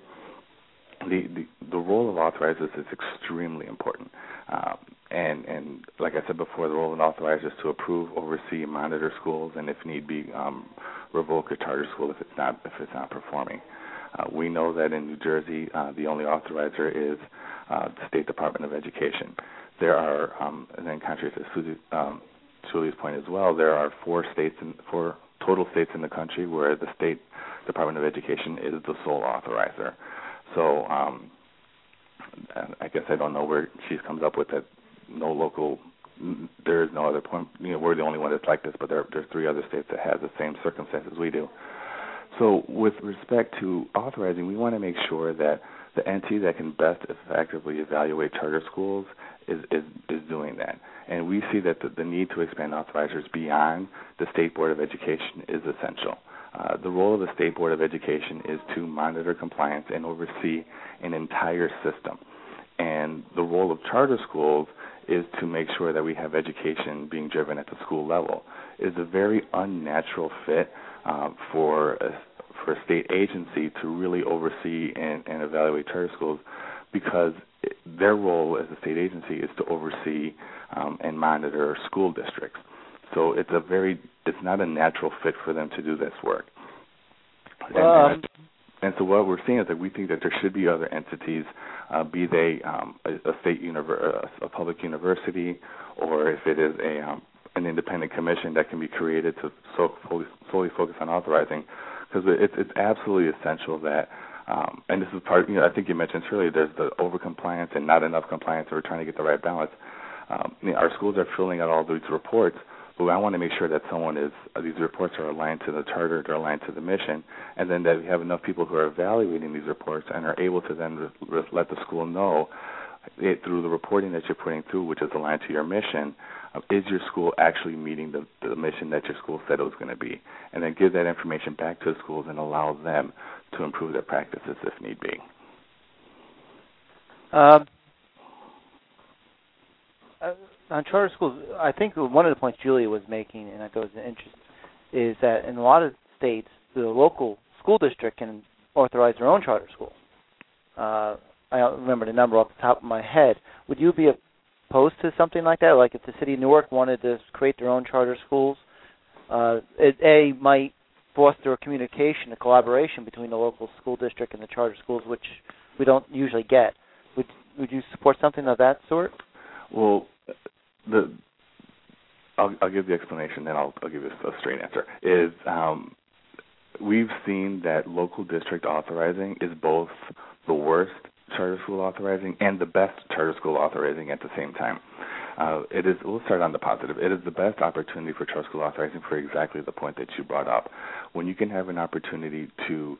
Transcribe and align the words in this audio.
the, 1.00 1.26
the 1.34 1.46
the 1.70 1.78
role 1.78 2.08
of 2.08 2.16
authorizers 2.16 2.78
is 2.78 2.86
extremely 2.92 3.66
important. 3.66 4.10
Um, 4.52 4.78
and 5.10 5.44
and 5.44 5.84
like 5.98 6.14
I 6.14 6.26
said 6.26 6.36
before, 6.36 6.68
the 6.68 6.74
role 6.74 6.92
of 6.92 6.98
an 6.98 7.04
authorizer 7.04 7.46
is 7.46 7.52
to 7.62 7.68
approve, 7.68 8.10
oversee, 8.16 8.64
monitor 8.66 9.12
schools, 9.20 9.52
and 9.56 9.68
if 9.68 9.76
need 9.84 10.06
be, 10.06 10.26
um, 10.34 10.66
revoke 11.12 11.50
a 11.50 11.56
charter 11.56 11.86
school 11.94 12.10
if 12.10 12.16
it's 12.20 12.30
not 12.36 12.60
if 12.64 12.72
it's 12.80 12.92
not 12.94 13.10
performing. 13.10 13.60
Uh, 14.18 14.24
we 14.30 14.48
know 14.48 14.74
that 14.74 14.92
in 14.92 15.06
New 15.06 15.16
Jersey, 15.16 15.68
uh, 15.74 15.92
the 15.96 16.06
only 16.06 16.24
authorizer 16.24 16.90
is 16.94 17.18
uh, 17.72 17.88
the 17.88 18.08
State 18.08 18.26
Department 18.26 18.64
of 18.70 18.76
Education. 18.76 19.34
There 19.80 19.96
are, 19.96 20.30
um, 20.42 20.68
and 20.76 20.86
then 20.86 21.00
contrary 21.00 21.32
to 21.32 21.96
um, 21.96 22.20
Julie's 22.70 22.94
point 23.00 23.16
as 23.16 23.24
well, 23.28 23.56
there 23.56 23.74
are 23.74 23.92
four 24.04 24.24
states 24.32 24.54
and 24.60 24.74
four 24.90 25.16
total 25.44 25.66
states 25.72 25.90
in 25.94 26.02
the 26.02 26.08
country 26.08 26.46
where 26.46 26.76
the 26.76 26.86
State 26.96 27.20
Department 27.66 27.98
of 27.98 28.04
Education 28.04 28.58
is 28.58 28.74
the 28.86 28.94
sole 29.04 29.22
authorizer. 29.22 29.94
So 30.54 30.84
um, 30.86 31.30
I 32.80 32.88
guess 32.88 33.02
I 33.08 33.16
don't 33.16 33.32
know 33.32 33.44
where 33.44 33.68
she 33.88 33.96
comes 34.06 34.22
up 34.22 34.36
with 34.36 34.48
that. 34.48 34.64
No 35.08 35.32
local, 35.32 35.78
there 36.64 36.82
is 36.84 36.90
no 36.92 37.06
other 37.06 37.20
point. 37.20 37.48
You 37.58 37.72
know, 37.72 37.78
we're 37.78 37.94
the 37.94 38.02
only 38.02 38.18
one 38.18 38.30
that's 38.30 38.44
like 38.46 38.62
this, 38.62 38.74
but 38.78 38.88
there 38.88 39.04
there's 39.12 39.26
three 39.32 39.46
other 39.46 39.62
states 39.68 39.86
that 39.90 40.00
have 40.00 40.20
the 40.20 40.30
same 40.38 40.54
circumstances 40.62 41.12
we 41.18 41.30
do. 41.30 41.48
So, 42.38 42.64
with 42.68 42.94
respect 43.02 43.54
to 43.60 43.86
authorizing, 43.94 44.46
we 44.46 44.56
want 44.56 44.74
to 44.74 44.78
make 44.78 44.94
sure 45.08 45.34
that 45.34 45.60
the 45.94 46.06
entity 46.08 46.38
that 46.38 46.56
can 46.56 46.72
best 46.72 47.04
effectively 47.08 47.76
evaluate 47.76 48.32
charter 48.32 48.62
schools 48.70 49.06
is, 49.48 49.60
is, 49.70 49.82
is 50.08 50.20
doing 50.28 50.56
that. 50.56 50.80
And 51.08 51.28
we 51.28 51.42
see 51.52 51.60
that 51.60 51.80
the, 51.80 51.90
the 51.96 52.04
need 52.04 52.30
to 52.30 52.40
expand 52.40 52.72
authorizers 52.72 53.30
beyond 53.32 53.88
the 54.18 54.26
State 54.32 54.54
Board 54.54 54.72
of 54.72 54.80
Education 54.80 55.42
is 55.48 55.60
essential. 55.62 56.16
Uh, 56.54 56.76
the 56.82 56.88
role 56.90 57.14
of 57.14 57.20
the 57.20 57.34
State 57.34 57.54
Board 57.56 57.72
of 57.72 57.80
Education 57.80 58.42
is 58.48 58.60
to 58.74 58.86
monitor 58.86 59.34
compliance 59.34 59.86
and 59.92 60.04
oversee 60.04 60.64
an 61.02 61.14
entire 61.14 61.70
system. 61.82 62.18
And 62.78 63.22
the 63.36 63.42
role 63.42 63.72
of 63.72 63.78
charter 63.90 64.18
schools 64.28 64.68
is 65.08 65.24
to 65.40 65.46
make 65.46 65.66
sure 65.76 65.92
that 65.92 66.02
we 66.02 66.14
have 66.14 66.34
education 66.34 67.08
being 67.10 67.28
driven 67.28 67.58
at 67.58 67.66
the 67.66 67.76
school 67.84 68.06
level. 68.06 68.44
It 68.78 68.88
is 68.88 68.94
a 68.96 69.04
very 69.04 69.42
unnatural 69.52 70.30
fit 70.46 70.70
uh, 71.04 71.30
for 71.52 71.94
a, 71.94 72.10
for 72.64 72.72
a 72.72 72.84
state 72.84 73.06
agency 73.12 73.72
to 73.80 73.88
really 73.88 74.22
oversee 74.22 74.92
and, 74.96 75.22
and 75.26 75.42
evaluate 75.42 75.86
charter 75.86 76.10
schools 76.16 76.40
because 76.92 77.32
their 77.98 78.14
role 78.14 78.58
as 78.58 78.66
a 78.76 78.80
state 78.80 78.98
agency 78.98 79.34
is 79.34 79.50
to 79.56 79.64
oversee 79.64 80.34
um, 80.76 80.98
and 81.02 81.18
monitor 81.18 81.76
school 81.86 82.12
districts. 82.12 82.58
So 83.14 83.32
it's 83.32 83.50
a 83.52 83.60
very 83.60 84.00
it's 84.26 84.38
not 84.42 84.60
a 84.60 84.66
natural 84.66 85.10
fit 85.22 85.34
for 85.44 85.52
them 85.52 85.70
to 85.76 85.82
do 85.82 85.96
this 85.96 86.12
work. 86.22 86.46
And, 87.74 87.76
and, 87.76 88.26
and 88.82 88.94
so 88.98 89.04
what 89.04 89.26
we're 89.26 89.38
seeing 89.46 89.58
is 89.58 89.68
that 89.68 89.78
we 89.78 89.90
think 89.90 90.08
that 90.08 90.20
there 90.22 90.32
should 90.40 90.52
be 90.52 90.66
other 90.66 90.92
entities, 90.92 91.44
uh, 91.90 92.04
be 92.04 92.26
they 92.26 92.60
um, 92.64 92.98
a, 93.04 93.10
a 93.28 93.34
state 93.40 93.62
univer- 93.62 94.26
a 94.40 94.48
public 94.48 94.82
university, 94.82 95.58
or 95.96 96.30
if 96.30 96.40
it 96.46 96.58
is 96.58 96.74
a 96.82 97.08
um, 97.08 97.22
an 97.54 97.66
independent 97.66 98.12
commission 98.12 98.54
that 98.54 98.70
can 98.70 98.80
be 98.80 98.88
created 98.88 99.34
to 99.42 99.50
so 99.76 99.92
fully, 100.08 100.24
solely 100.50 100.70
focus 100.76 100.96
on 101.00 101.08
authorizing, 101.08 101.64
because 102.12 102.28
it's 102.38 102.54
it's 102.58 102.70
absolutely 102.76 103.32
essential 103.38 103.78
that. 103.80 104.08
Um, 104.48 104.82
and 104.88 105.00
this 105.00 105.08
is 105.14 105.22
part. 105.24 105.48
You 105.48 105.56
know, 105.56 105.66
I 105.66 105.72
think 105.72 105.88
you 105.88 105.94
mentioned 105.94 106.24
earlier. 106.32 106.50
There's 106.50 106.74
the 106.76 106.90
over 106.98 107.18
compliance 107.18 107.70
and 107.74 107.86
not 107.86 108.02
enough 108.02 108.24
compliance. 108.28 108.68
So 108.70 108.76
we're 108.76 108.82
trying 108.82 108.98
to 108.98 109.04
get 109.04 109.16
the 109.16 109.22
right 109.22 109.40
balance. 109.40 109.70
Um, 110.28 110.56
you 110.62 110.72
know, 110.72 110.78
our 110.78 110.90
schools 110.96 111.16
are 111.16 111.26
filling 111.36 111.60
out 111.60 111.68
all 111.68 111.84
these 111.84 112.00
reports, 112.10 112.56
but 112.98 113.04
I 113.06 113.16
want 113.18 113.34
to 113.34 113.38
make 113.38 113.52
sure 113.58 113.68
that 113.68 113.82
someone 113.90 114.16
is 114.16 114.32
these 114.62 114.74
reports 114.80 115.14
are 115.18 115.28
aligned 115.28 115.60
to 115.66 115.72
the 115.72 115.82
charter, 115.84 116.22
they're 116.26 116.36
aligned 116.36 116.62
to 116.66 116.72
the 116.72 116.80
mission, 116.80 117.22
and 117.56 117.70
then 117.70 117.82
that 117.84 118.00
we 118.00 118.06
have 118.06 118.20
enough 118.20 118.42
people 118.42 118.64
who 118.64 118.74
are 118.76 118.86
evaluating 118.86 119.52
these 119.52 119.66
reports 119.66 120.06
and 120.12 120.24
are 120.24 120.38
able 120.40 120.62
to 120.62 120.74
then 120.74 120.96
re- 120.96 121.10
re- 121.28 121.42
let 121.52 121.68
the 121.68 121.76
school 121.86 122.06
know 122.06 122.48
it, 123.18 123.42
through 123.44 123.62
the 123.62 123.68
reporting 123.68 124.12
that 124.12 124.22
you're 124.26 124.34
putting 124.34 124.62
through, 124.70 124.84
which 124.84 125.02
is 125.02 125.10
aligned 125.14 125.42
to 125.46 125.52
your 125.52 125.64
mission, 125.64 126.14
is 126.70 126.84
your 126.90 127.00
school 127.10 127.32
actually 127.38 127.76
meeting 127.76 128.12
the, 128.12 128.26
the 128.46 128.56
mission 128.56 128.90
that 128.90 129.04
your 129.04 129.16
school 129.22 129.40
said 129.48 129.60
it 129.60 129.62
was 129.62 129.72
going 129.78 129.88
to 129.88 129.96
be, 129.96 130.20
and 130.52 130.62
then 130.62 130.74
give 130.78 130.92
that 130.92 131.06
information 131.06 131.54
back 131.54 131.80
to 131.80 131.92
the 131.92 131.98
schools 132.02 132.26
and 132.28 132.38
allow 132.38 132.76
them 132.84 133.12
to 133.56 133.64
improve 133.64 133.92
their 133.92 134.02
practices 134.02 134.56
if 134.62 134.80
need 134.80 134.98
be. 135.00 135.18
Um, 137.32 137.66
uh, 140.20 140.34
on 140.70 140.84
charter 140.84 141.10
schools, 141.14 141.42
I 141.58 141.72
think 141.72 141.94
one 141.96 142.26
of 142.26 142.34
the 142.34 142.38
points 142.38 142.58
Julia 142.62 142.88
was 142.88 143.02
making, 143.08 143.48
and 143.48 143.62
I 143.62 143.68
thought 143.68 143.84
was 143.84 143.90
interesting, 143.96 144.32
is 144.92 145.16
that 145.22 145.46
in 145.46 145.56
a 145.56 145.62
lot 145.62 145.82
of 145.82 145.94
states, 146.18 146.48
the 146.74 146.82
local 146.82 147.38
school 147.58 147.78
district 147.78 148.18
can 148.18 148.42
authorize 148.74 149.14
their 149.18 149.28
own 149.28 149.42
charter 149.42 149.68
school. 149.72 149.92
Uh, 150.76 151.16
I 151.50 151.58
don't 151.58 151.80
remember 151.80 152.06
the 152.06 152.12
number 152.12 152.38
off 152.38 152.48
the 152.48 152.62
top 152.62 152.78
of 152.78 152.84
my 152.84 153.02
head. 153.02 153.36
Would 153.68 153.78
you 153.78 153.92
be 153.92 154.08
opposed 154.72 154.94
to 155.02 155.12
something 155.18 155.44
like 155.44 155.60
that? 155.60 155.72
Like 155.72 155.94
if 155.94 156.02
the 156.06 156.12
city 156.18 156.34
of 156.34 156.40
Newark 156.40 156.72
wanted 156.72 157.02
to 157.02 157.18
create 157.32 157.56
their 157.58 157.68
own 157.68 157.84
charter 157.84 158.16
schools, 158.26 158.56
uh, 159.30 159.58
it 159.78 159.96
a 160.02 160.32
might 160.40 160.72
foster 161.14 161.52
a 161.52 161.56
communication, 161.58 162.32
a 162.32 162.36
collaboration 162.36 163.04
between 163.04 163.30
the 163.30 163.36
local 163.36 163.68
school 163.80 163.96
district 163.96 164.32
and 164.32 164.42
the 164.42 164.46
charter 164.46 164.74
schools, 164.82 165.02
which 165.06 165.24
we 165.78 165.84
don't 165.84 166.04
usually 166.10 166.42
get. 166.44 166.74
Would 167.16 167.26
would 167.58 167.70
you 167.70 167.82
support 167.92 168.16
something 168.20 168.48
of 168.48 168.58
that 168.58 168.80
sort? 168.88 169.12
Well, 169.70 170.06
the 170.90 171.12
I'll, 172.38 172.56
I'll 172.62 172.70
give 172.70 172.86
the 172.86 172.94
explanation, 172.94 173.44
then 173.44 173.56
I'll, 173.56 173.74
I'll 173.82 173.90
give 173.90 174.02
you 174.02 174.08
a, 174.08 174.30
straight 174.40 174.62
answer. 174.62 174.86
Is 175.02 175.32
um, 175.46 175.94
we've 176.80 177.10
seen 177.26 177.60
that 177.64 177.86
local 177.86 178.24
district 178.24 178.64
authorizing 178.64 179.36
is 179.42 179.50
both 179.60 179.90
the 180.46 180.54
worst 180.54 180.92
charter 181.36 181.58
school 181.62 181.80
authorizing 181.80 182.36
and 182.40 182.58
the 182.58 182.66
best 182.66 182.98
charter 183.08 183.34
school 183.38 183.56
authorizing 183.56 184.10
at 184.10 184.20
the 184.20 184.30
same 184.36 184.52
time. 184.54 184.78
Uh, 185.38 185.62
it 185.70 185.86
is. 185.86 185.96
We'll 186.04 186.20
start 186.26 186.42
on 186.42 186.52
the 186.52 186.58
positive. 186.58 186.98
It 186.98 187.10
is 187.10 187.18
the 187.24 187.30
best 187.30 187.60
opportunity 187.60 188.12
for 188.16 188.26
charter 188.26 188.46
school 188.50 188.60
authorizing 188.60 189.00
for 189.08 189.16
exactly 189.16 189.62
the 189.62 189.72
point 189.72 189.96
that 189.96 190.08
you 190.18 190.24
brought 190.24 190.46
up. 190.46 190.70
When 191.14 191.26
you 191.26 191.34
can 191.34 191.48
have 191.48 191.68
an 191.70 191.78
opportunity 191.78 192.48
to 192.68 192.98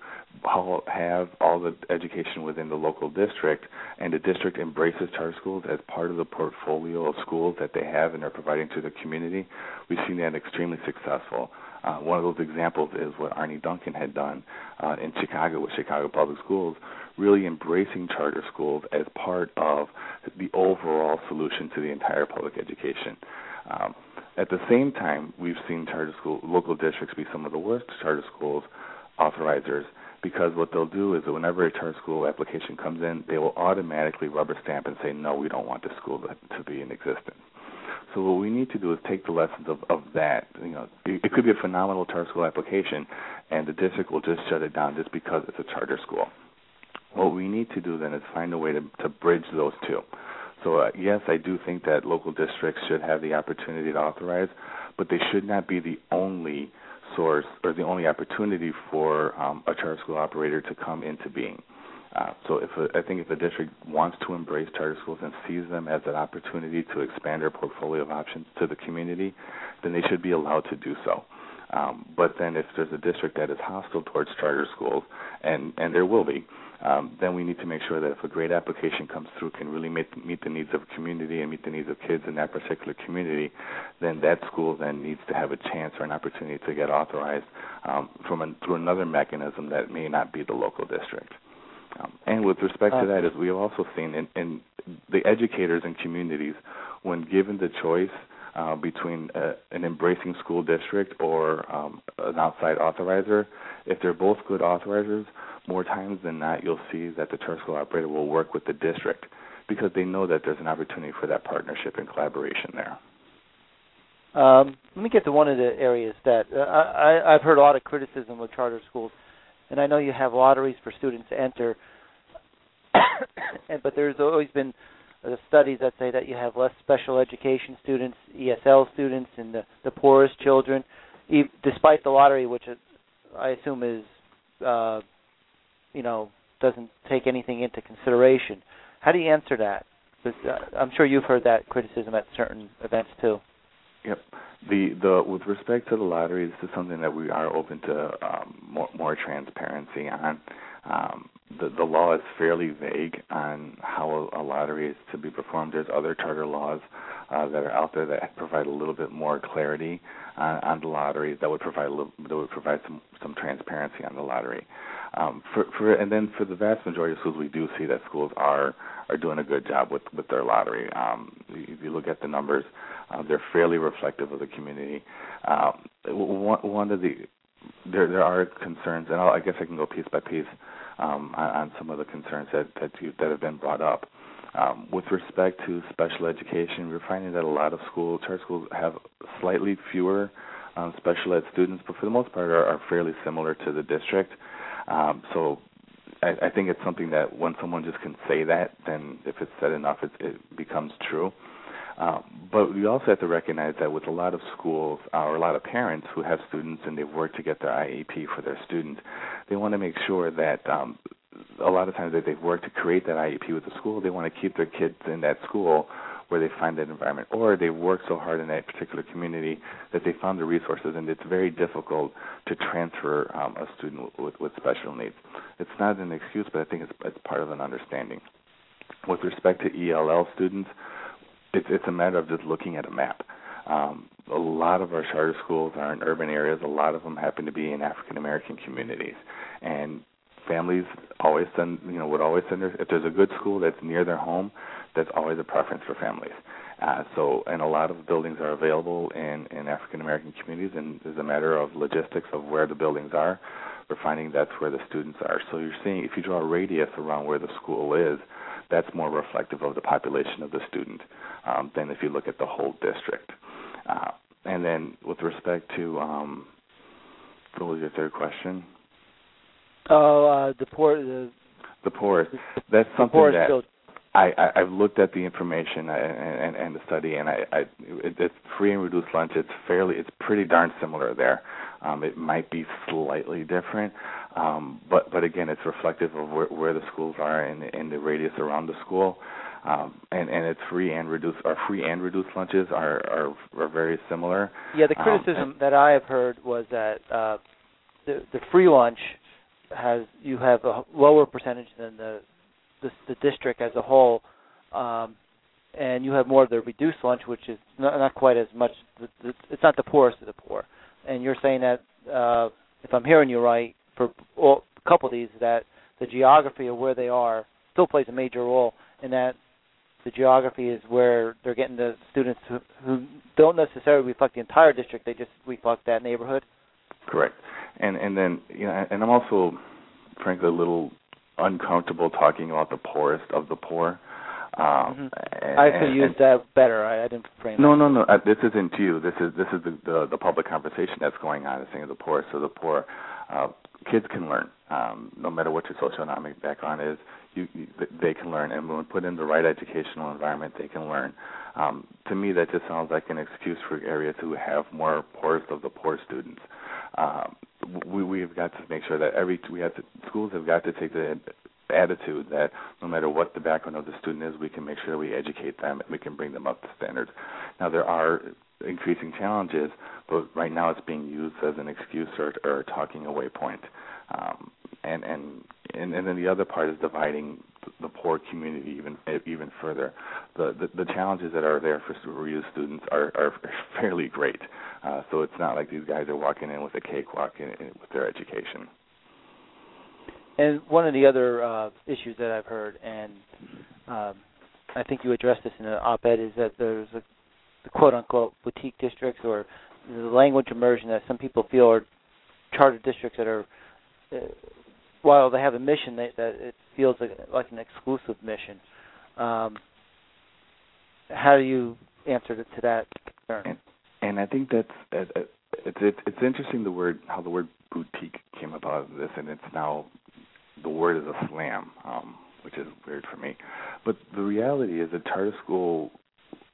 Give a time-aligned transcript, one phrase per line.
[0.86, 3.66] have all the education within the local district,
[3.98, 7.84] and the district embraces charter schools as part of the portfolio of schools that they
[7.84, 9.46] have and are providing to the community,
[9.90, 11.50] we've seen that extremely successful.
[11.84, 14.42] Uh, one of those examples is what Arne Duncan had done
[14.80, 16.76] uh, in Chicago with Chicago Public Schools,
[17.18, 19.88] really embracing charter schools as part of
[20.38, 23.16] the overall solution to the entire public education.
[23.70, 23.94] Um,
[24.36, 27.84] at the same time, we've seen charter school local districts be some of the worst
[28.00, 28.64] charter schools
[29.18, 29.84] authorizers
[30.22, 33.52] because what they'll do is that whenever a charter school application comes in, they will
[33.56, 36.92] automatically rubber stamp and say, no, we don't want the school to, to be in
[36.92, 37.38] existence.
[38.14, 40.48] So what we need to do is take the lessons of, of that.
[40.60, 43.06] You know, it, it could be a phenomenal charter school application,
[43.50, 46.26] and the district will just shut it down just because it's a charter school.
[47.14, 50.00] What we need to do then is find a way to, to bridge those two.
[50.64, 54.48] so uh, yes, I do think that local districts should have the opportunity to authorize,
[54.96, 56.70] but they should not be the only
[57.16, 61.60] source or the only opportunity for um, a charter school operator to come into being.
[62.14, 65.32] Uh, so if a, I think if a district wants to embrace charter schools and
[65.48, 69.34] sees them as an opportunity to expand their portfolio of options to the community,
[69.82, 71.24] then they should be allowed to do so.
[71.72, 75.04] Um, but then if there's a district that is hostile towards charter schools,
[75.42, 76.44] and, and there will be,
[76.84, 79.68] um, then we need to make sure that if a great application comes through can
[79.68, 82.34] really meet, meet the needs of a community and meet the needs of kids in
[82.34, 83.50] that particular community,
[84.02, 87.46] then that school then needs to have a chance or an opportunity to get authorized
[87.88, 91.32] um, from a, through another mechanism that may not be the local district.
[92.00, 94.60] Um, and with respect to uh, that, as we have also seen in, in
[95.10, 96.54] the educators and communities,
[97.02, 98.10] when given the choice
[98.54, 103.46] uh, between uh, an embracing school district or um, an outside authorizer,
[103.86, 105.26] if they're both good authorizers,
[105.68, 108.72] more times than not, you'll see that the charter school operator will work with the
[108.72, 109.26] district
[109.68, 112.98] because they know that there's an opportunity for that partnership and collaboration there.
[114.34, 117.60] Um, let me get to one of the areas that uh, I, I've heard a
[117.60, 119.12] lot of criticism of charter schools
[119.72, 121.76] and I know you have lotteries for students to enter,
[123.68, 124.72] and, but there's always been
[125.24, 129.62] uh, studies that say that you have less special education students, ESL students, and the,
[129.82, 130.84] the poorest children,
[131.30, 132.64] e- despite the lottery, which
[133.36, 134.04] I assume is,
[134.64, 135.00] uh,
[135.94, 136.28] you know,
[136.60, 138.62] doesn't take anything into consideration.
[139.00, 139.86] How do you answer that?
[140.24, 140.30] Uh,
[140.78, 143.40] I'm sure you've heard that criticism at certain events too.
[144.04, 144.18] Yep.
[144.70, 148.10] The the with respect to the lottery, this is something that we are open to
[148.24, 150.40] um, more, more transparency on.
[150.84, 151.28] Um,
[151.60, 155.72] the the law is fairly vague on how a, lottery is to be performed.
[155.74, 156.80] There's other charter laws
[157.30, 160.00] uh, that are out there that provide a little bit more clarity
[160.36, 161.36] on, on the lottery.
[161.40, 164.66] That would provide a little, that would provide some some transparency on the lottery.
[165.14, 168.00] Um, for, for and then for the vast majority of schools, we do see that
[168.08, 168.74] schools are
[169.08, 170.90] are doing a good job with with their lottery.
[170.92, 172.64] Um, if you look at the numbers,
[173.12, 175.02] uh, they're fairly reflective of the community.
[175.46, 177.14] Um, one, one of the
[177.86, 180.46] there there are concerns, and I'll, I guess I can go piece by piece
[180.98, 184.08] um, on, on some of the concerns that that, you, that have been brought up.
[184.54, 188.68] Um, with respect to special education, we're finding that a lot of school charter schools
[188.72, 188.94] have
[189.40, 190.30] slightly fewer
[190.76, 193.82] um, special ed students, but for the most part are, are fairly similar to the
[193.82, 194.32] district.
[194.88, 195.58] Um, so
[196.22, 199.50] I, I think it's something that when someone just can say that, then if it's
[199.60, 201.32] said enough, it, it becomes true.
[201.98, 205.36] Um, but we also have to recognize that with a lot of schools uh, or
[205.36, 208.42] a lot of parents who have students and they've worked to get their IEP for
[208.42, 209.00] their students,
[209.48, 210.98] they want to make sure that um,
[211.64, 214.10] a lot of times that they've worked to create that IEP with the school, they
[214.10, 215.86] want to keep their kids in that school
[216.28, 219.58] where they find that environment, or they've worked so hard in that particular community
[219.92, 222.10] that they found the resources, and it's very difficult
[222.48, 225.14] to transfer um, a student with, with special needs.
[225.58, 228.18] It's not an excuse, but I think it's, it's part of an understanding.
[229.06, 230.70] With respect to ELL students,
[231.54, 233.22] it's it's a matter of just looking at a map.
[233.66, 236.60] Um, a lot of our charter schools are in urban areas.
[236.64, 239.14] A lot of them happen to be in African American communities,
[239.60, 240.00] and
[240.48, 240.84] families
[241.20, 244.04] always send you know would always send their if there's a good school that's near
[244.04, 244.50] their home,
[244.96, 246.32] that's always a preference for families.
[246.80, 251.00] Uh, so, and a lot of buildings are available in in African American communities, and
[251.04, 253.38] it's a matter of logistics of where the buildings are.
[253.88, 255.40] We're finding that's where the students are.
[255.50, 258.18] So you're seeing if you draw a radius around where the school is,
[258.70, 261.00] that's more reflective of the population of the student
[261.46, 263.30] um, than if you look at the whole district.
[263.88, 264.10] Uh,
[264.44, 266.46] and then with respect to um,
[267.58, 268.64] what was your third question?
[269.90, 271.02] Oh, uh, the poor.
[271.02, 271.30] The,
[271.84, 272.30] the poorest.
[272.70, 273.62] That's something that still...
[274.14, 277.58] I, I I've looked at the information and, and, and the study, and I, I
[277.80, 279.32] it, it's free and reduced lunch.
[279.34, 281.42] It's fairly, it's pretty darn similar there.
[281.80, 283.92] Um, it might be slightly different,
[284.36, 287.98] um, but but again, it's reflective of where, where the schools are and, and the
[287.98, 289.16] radius around the school.
[289.64, 291.38] Um, and and it's free and reduced.
[291.44, 294.50] Our free and reduced lunches are are, are very similar.
[294.76, 297.38] Yeah, the um, criticism um, that I have heard was that uh,
[298.06, 298.98] the the free lunch
[299.70, 302.22] has you have a lower percentage than the
[302.82, 304.22] the, the district as a whole,
[304.72, 305.14] um,
[305.78, 308.72] and you have more of the reduced lunch, which is not, not quite as much.
[309.00, 310.64] The, the, it's not the poorest of the poor,
[311.06, 312.48] and you're saying that uh,
[312.82, 315.64] if I'm hearing you right, for all, a couple of these, that
[316.00, 319.34] the geography of where they are still plays a major role, in that
[320.04, 324.72] the geography is where they're getting the students who, who don't necessarily reflect the entire
[324.72, 326.44] district; they just reflect that neighborhood.
[327.06, 327.34] Correct,
[327.78, 329.56] and and then you know, and I'm also,
[330.22, 330.90] frankly, a little
[331.38, 333.98] uncomfortable talking about the poorest of the poor.
[334.58, 335.58] Um, mm-hmm.
[335.58, 336.84] I could use that better.
[336.84, 337.60] I, I didn't frame.
[337.60, 337.78] No, that.
[337.78, 338.02] no, no.
[338.02, 339.00] Uh, this isn't you.
[339.00, 341.62] This is this is the, the the public conversation that's going on.
[341.62, 342.24] It's saying the poor.
[342.32, 342.84] So the poor
[343.32, 343.48] uh,
[343.90, 346.98] kids can learn, um, no matter what your socioeconomic background is.
[347.34, 347.66] you, you,
[348.00, 351.12] they can learn, and when put in the right educational environment, they can learn.
[351.54, 355.50] Um, to me, that just sounds like an excuse for areas who have more poorest
[355.50, 356.40] of the poor students.
[356.96, 357.36] Um,
[357.86, 360.72] we we've got to make sure that every we have to, schools have got to
[360.72, 361.18] take the
[361.70, 362.50] attitude that
[362.82, 365.60] no matter what the background of the student is, we can make sure we educate
[365.60, 367.10] them and we can bring them up to standards.
[367.60, 368.20] Now there are
[368.66, 369.70] increasing challenges,
[370.08, 373.60] but right now it's being used as an excuse or, or a talking away point.
[374.16, 374.50] Um,
[374.84, 375.44] and, and
[375.74, 377.42] and and then the other part is dividing
[377.80, 378.96] the poor community even
[379.26, 379.92] even further.
[380.36, 383.32] The the, the challenges that are there for REU students are are
[383.80, 384.40] fairly great.
[384.82, 387.72] Uh, so it's not like these guys are walking in with a cakewalk in, in,
[387.80, 388.68] with their education.
[390.38, 393.12] And one of the other uh, issues that I've heard, and
[393.86, 394.14] um,
[394.74, 397.02] I think you addressed this in an op-ed, is that there's a
[397.64, 399.46] the quote-unquote boutique districts or
[399.88, 401.84] the language immersion that some people feel are
[402.54, 403.44] charter districts that are,
[404.12, 404.18] uh,
[405.02, 408.60] while they have a mission, they, that it feels like, like an exclusive mission.
[409.16, 409.56] Um,
[411.08, 411.76] how do you
[412.08, 412.86] answer to that
[413.28, 413.42] concern?
[413.46, 413.58] And,
[414.02, 415.20] and I think that's uh,
[415.64, 419.40] it's it's it's interesting the word how the word boutique came about this, and it's
[419.52, 419.86] now
[420.62, 423.36] the word is a slam, um, which is weird for me.
[423.84, 425.90] But the reality is that charter school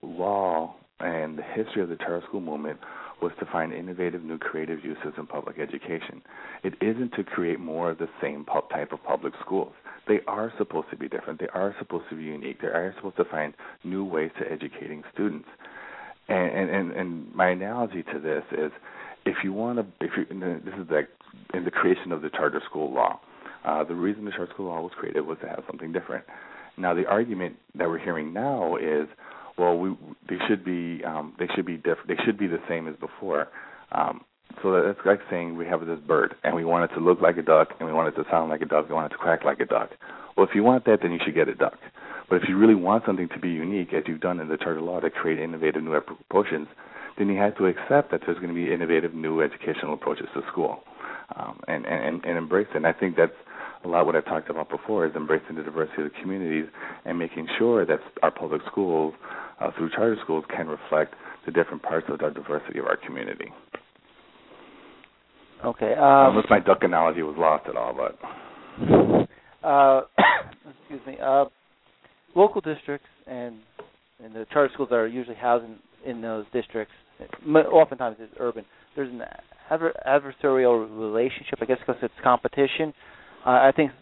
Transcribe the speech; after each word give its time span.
law 0.03 0.75
and 1.01 1.39
the 1.39 1.43
history 1.43 1.83
of 1.83 1.89
the 1.89 1.97
charter 1.97 2.23
school 2.29 2.41
movement 2.41 2.79
was 3.21 3.33
to 3.41 3.47
find 3.47 3.73
innovative, 3.73 4.23
new, 4.23 4.39
creative 4.39 4.85
uses 4.85 5.13
in 5.17 5.27
public 5.27 5.59
education. 5.59 6.23
It 6.63 6.75
isn't 6.81 7.13
to 7.15 7.25
create 7.25 7.59
more 7.59 7.91
of 7.91 7.99
the 7.99 8.09
same 8.23 8.45
type 8.73 8.93
of 8.93 9.03
public 9.03 9.35
schools. 9.45 9.73
They 10.07 10.21
are 10.27 10.53
supposed 10.57 10.91
to 10.91 10.97
be 10.97 11.09
different. 11.09 11.41
They 11.41 11.49
are 11.53 11.75
supposed 11.79 12.05
to 12.11 12.17
be 12.17 12.25
unique. 12.25 12.61
They 12.61 12.69
are 12.69 12.95
supposed 12.97 13.17
to 13.17 13.25
find 13.25 13.55
new 13.85 14.05
ways 14.05 14.31
to 14.41 14.51
educating 14.51 15.03
students. 15.13 15.49
And 16.29 16.71
and 16.71 16.93
and 16.93 17.35
my 17.35 17.49
analogy 17.51 18.03
to 18.13 18.19
this 18.19 18.45
is, 18.53 18.71
if 19.25 19.37
you 19.43 19.53
want 19.53 19.79
to, 19.79 20.05
if 20.05 20.13
you, 20.17 20.25
this 20.65 20.75
is 20.75 20.87
like 20.91 21.09
in 21.55 21.65
the 21.65 21.71
creation 21.71 22.13
of 22.13 22.23
the 22.23 22.31
charter 22.31 22.61
school 22.69 22.93
law. 22.93 23.21
Uh, 23.65 23.83
the 23.85 23.95
reason 23.95 24.25
the 24.25 24.31
charter 24.31 24.53
school 24.53 24.67
law 24.67 24.81
was 24.81 24.93
created 24.97 25.23
was 25.23 25.39
to 25.41 25.49
have 25.49 25.65
something 25.67 25.93
different. 25.93 26.25
Now, 26.77 26.95
the 26.95 27.07
argument 27.07 27.57
that 27.75 27.89
we're 27.89 27.99
hearing 27.99 28.33
now 28.33 28.77
is, 28.77 29.09
well, 29.59 29.77
we 29.77 29.91
they 30.29 30.37
should 30.49 30.65
be 30.65 31.03
um, 31.05 31.35
they 31.39 31.47
should 31.55 31.67
be. 31.67 31.77
They 31.77 32.17
should 32.25 32.39
be 32.39 32.47
the 32.47 32.61
same 32.69 32.87
as 32.89 32.95
before. 32.97 33.49
Um, 33.93 34.23
so 34.63 34.83
that's 34.83 34.99
like 35.05 35.21
saying 35.31 35.57
we 35.57 35.67
have 35.67 35.87
this 35.87 36.01
bird 36.07 36.35
and 36.43 36.55
we 36.55 36.65
want 36.65 36.91
it 36.91 36.95
to 36.95 37.01
look 37.01 37.21
like 37.21 37.37
a 37.37 37.43
duck 37.43 37.69
and 37.79 37.87
we 37.87 37.93
want 37.93 38.09
it 38.09 38.23
to 38.23 38.29
sound 38.31 38.51
like 38.51 38.63
a 38.63 38.67
duck. 38.67 38.89
We 38.89 38.95
want 38.95 39.13
it 39.13 39.17
to 39.17 39.23
quack 39.23 39.45
like 39.45 39.61
a 39.61 39.67
duck. 39.67 39.91
Well, 40.37 40.47
if 40.47 40.55
you 40.55 40.63
want 40.63 40.85
that, 40.87 40.99
then 41.03 41.13
you 41.13 41.19
should 41.25 41.35
get 41.35 41.49
a 41.49 41.55
duck. 41.55 41.79
But 42.29 42.37
if 42.37 42.49
you 42.49 42.59
really 42.59 42.75
want 42.75 43.05
something 43.07 43.29
to 43.29 43.39
be 43.39 43.49
unique, 43.49 43.93
as 43.95 44.05
you've 44.07 44.21
done 44.21 44.41
in 44.41 44.49
the 44.49 44.57
charter 44.57 44.81
law 44.81 45.01
to 45.01 45.11
create 45.11 45.39
innovative 45.39 45.83
new 45.83 45.95
approaches, 45.95 46.67
then 47.17 47.29
you 47.29 47.39
have 47.39 47.57
to 47.59 47.67
accept 47.67 48.11
that 48.11 48.21
there's 48.27 48.39
going 48.39 48.49
to 48.49 48.55
be 48.55 48.73
innovative 48.73 49.15
new 49.15 49.41
educational 49.41 49.95
approaches 49.95 50.27
to 50.35 50.43
school, 50.51 50.81
um, 51.37 51.59
and, 51.67 51.85
and 51.87 52.25
and 52.25 52.39
embrace 52.39 52.69
it. 52.71 52.77
And 52.77 52.87
I 52.87 52.93
think 52.93 53.17
that's 53.17 53.33
a 53.85 53.89
lot 53.89 54.07
what 54.07 54.17
I've 54.17 54.25
talked 54.25 54.51
about 54.51 54.69
before 54.71 55.07
is 55.07 55.15
embracing 55.15 55.57
the 55.57 55.63
diversity 55.63 56.03
of 56.03 56.13
the 56.13 56.21
communities 56.21 56.67
and 57.05 57.19
making 57.19 57.49
sure 57.59 57.85
that 57.87 58.01
our 58.23 58.31
public 58.31 58.63
schools 58.71 59.15
uh, 59.61 59.71
through 59.77 59.91
charter 59.91 60.17
schools 60.23 60.45
can 60.55 60.69
reflect 60.69 61.15
the 61.47 61.53
different 61.53 61.83
parts 61.83 62.07
of 62.09 62.19
the 62.19 62.31
diversity 62.31 62.79
of 62.79 62.87
our 62.87 62.97
community. 62.97 63.47
Okay. 65.65 65.95
Um, 65.95 66.37
Unless 66.37 66.47
my 66.51 66.61
duck 66.61 66.79
analogy 66.83 67.23
was 67.23 67.37
lost 67.39 67.69
at 67.69 67.77
all, 67.77 67.95
but. 67.95 69.29
Uh, 69.61 70.03
excuse 70.81 71.01
me. 71.05 71.17
Uh, 71.21 71.45
local 72.37 72.61
districts 72.61 73.09
and 73.27 73.57
and 74.23 74.33
the 74.33 74.47
charter 74.53 74.71
schools 74.73 74.89
that 74.91 74.95
are 74.97 75.09
usually 75.09 75.37
housed 75.37 75.65
in, 75.65 76.11
in 76.11 76.23
those 76.23 76.45
districts, 76.53 76.95
oftentimes 77.47 78.17
it's 78.21 78.33
urban. 78.39 78.65
There's 78.97 79.13
an 79.13 79.23
adver- 79.71 79.95
adversarial 80.07 80.89
relationship, 80.91 81.59
I 81.61 81.65
guess, 81.67 81.79
because 81.85 82.01
it's 82.03 82.15
competition. 82.23 82.93
Uh, 83.47 83.51
I 83.51 83.73
think, 83.75 83.93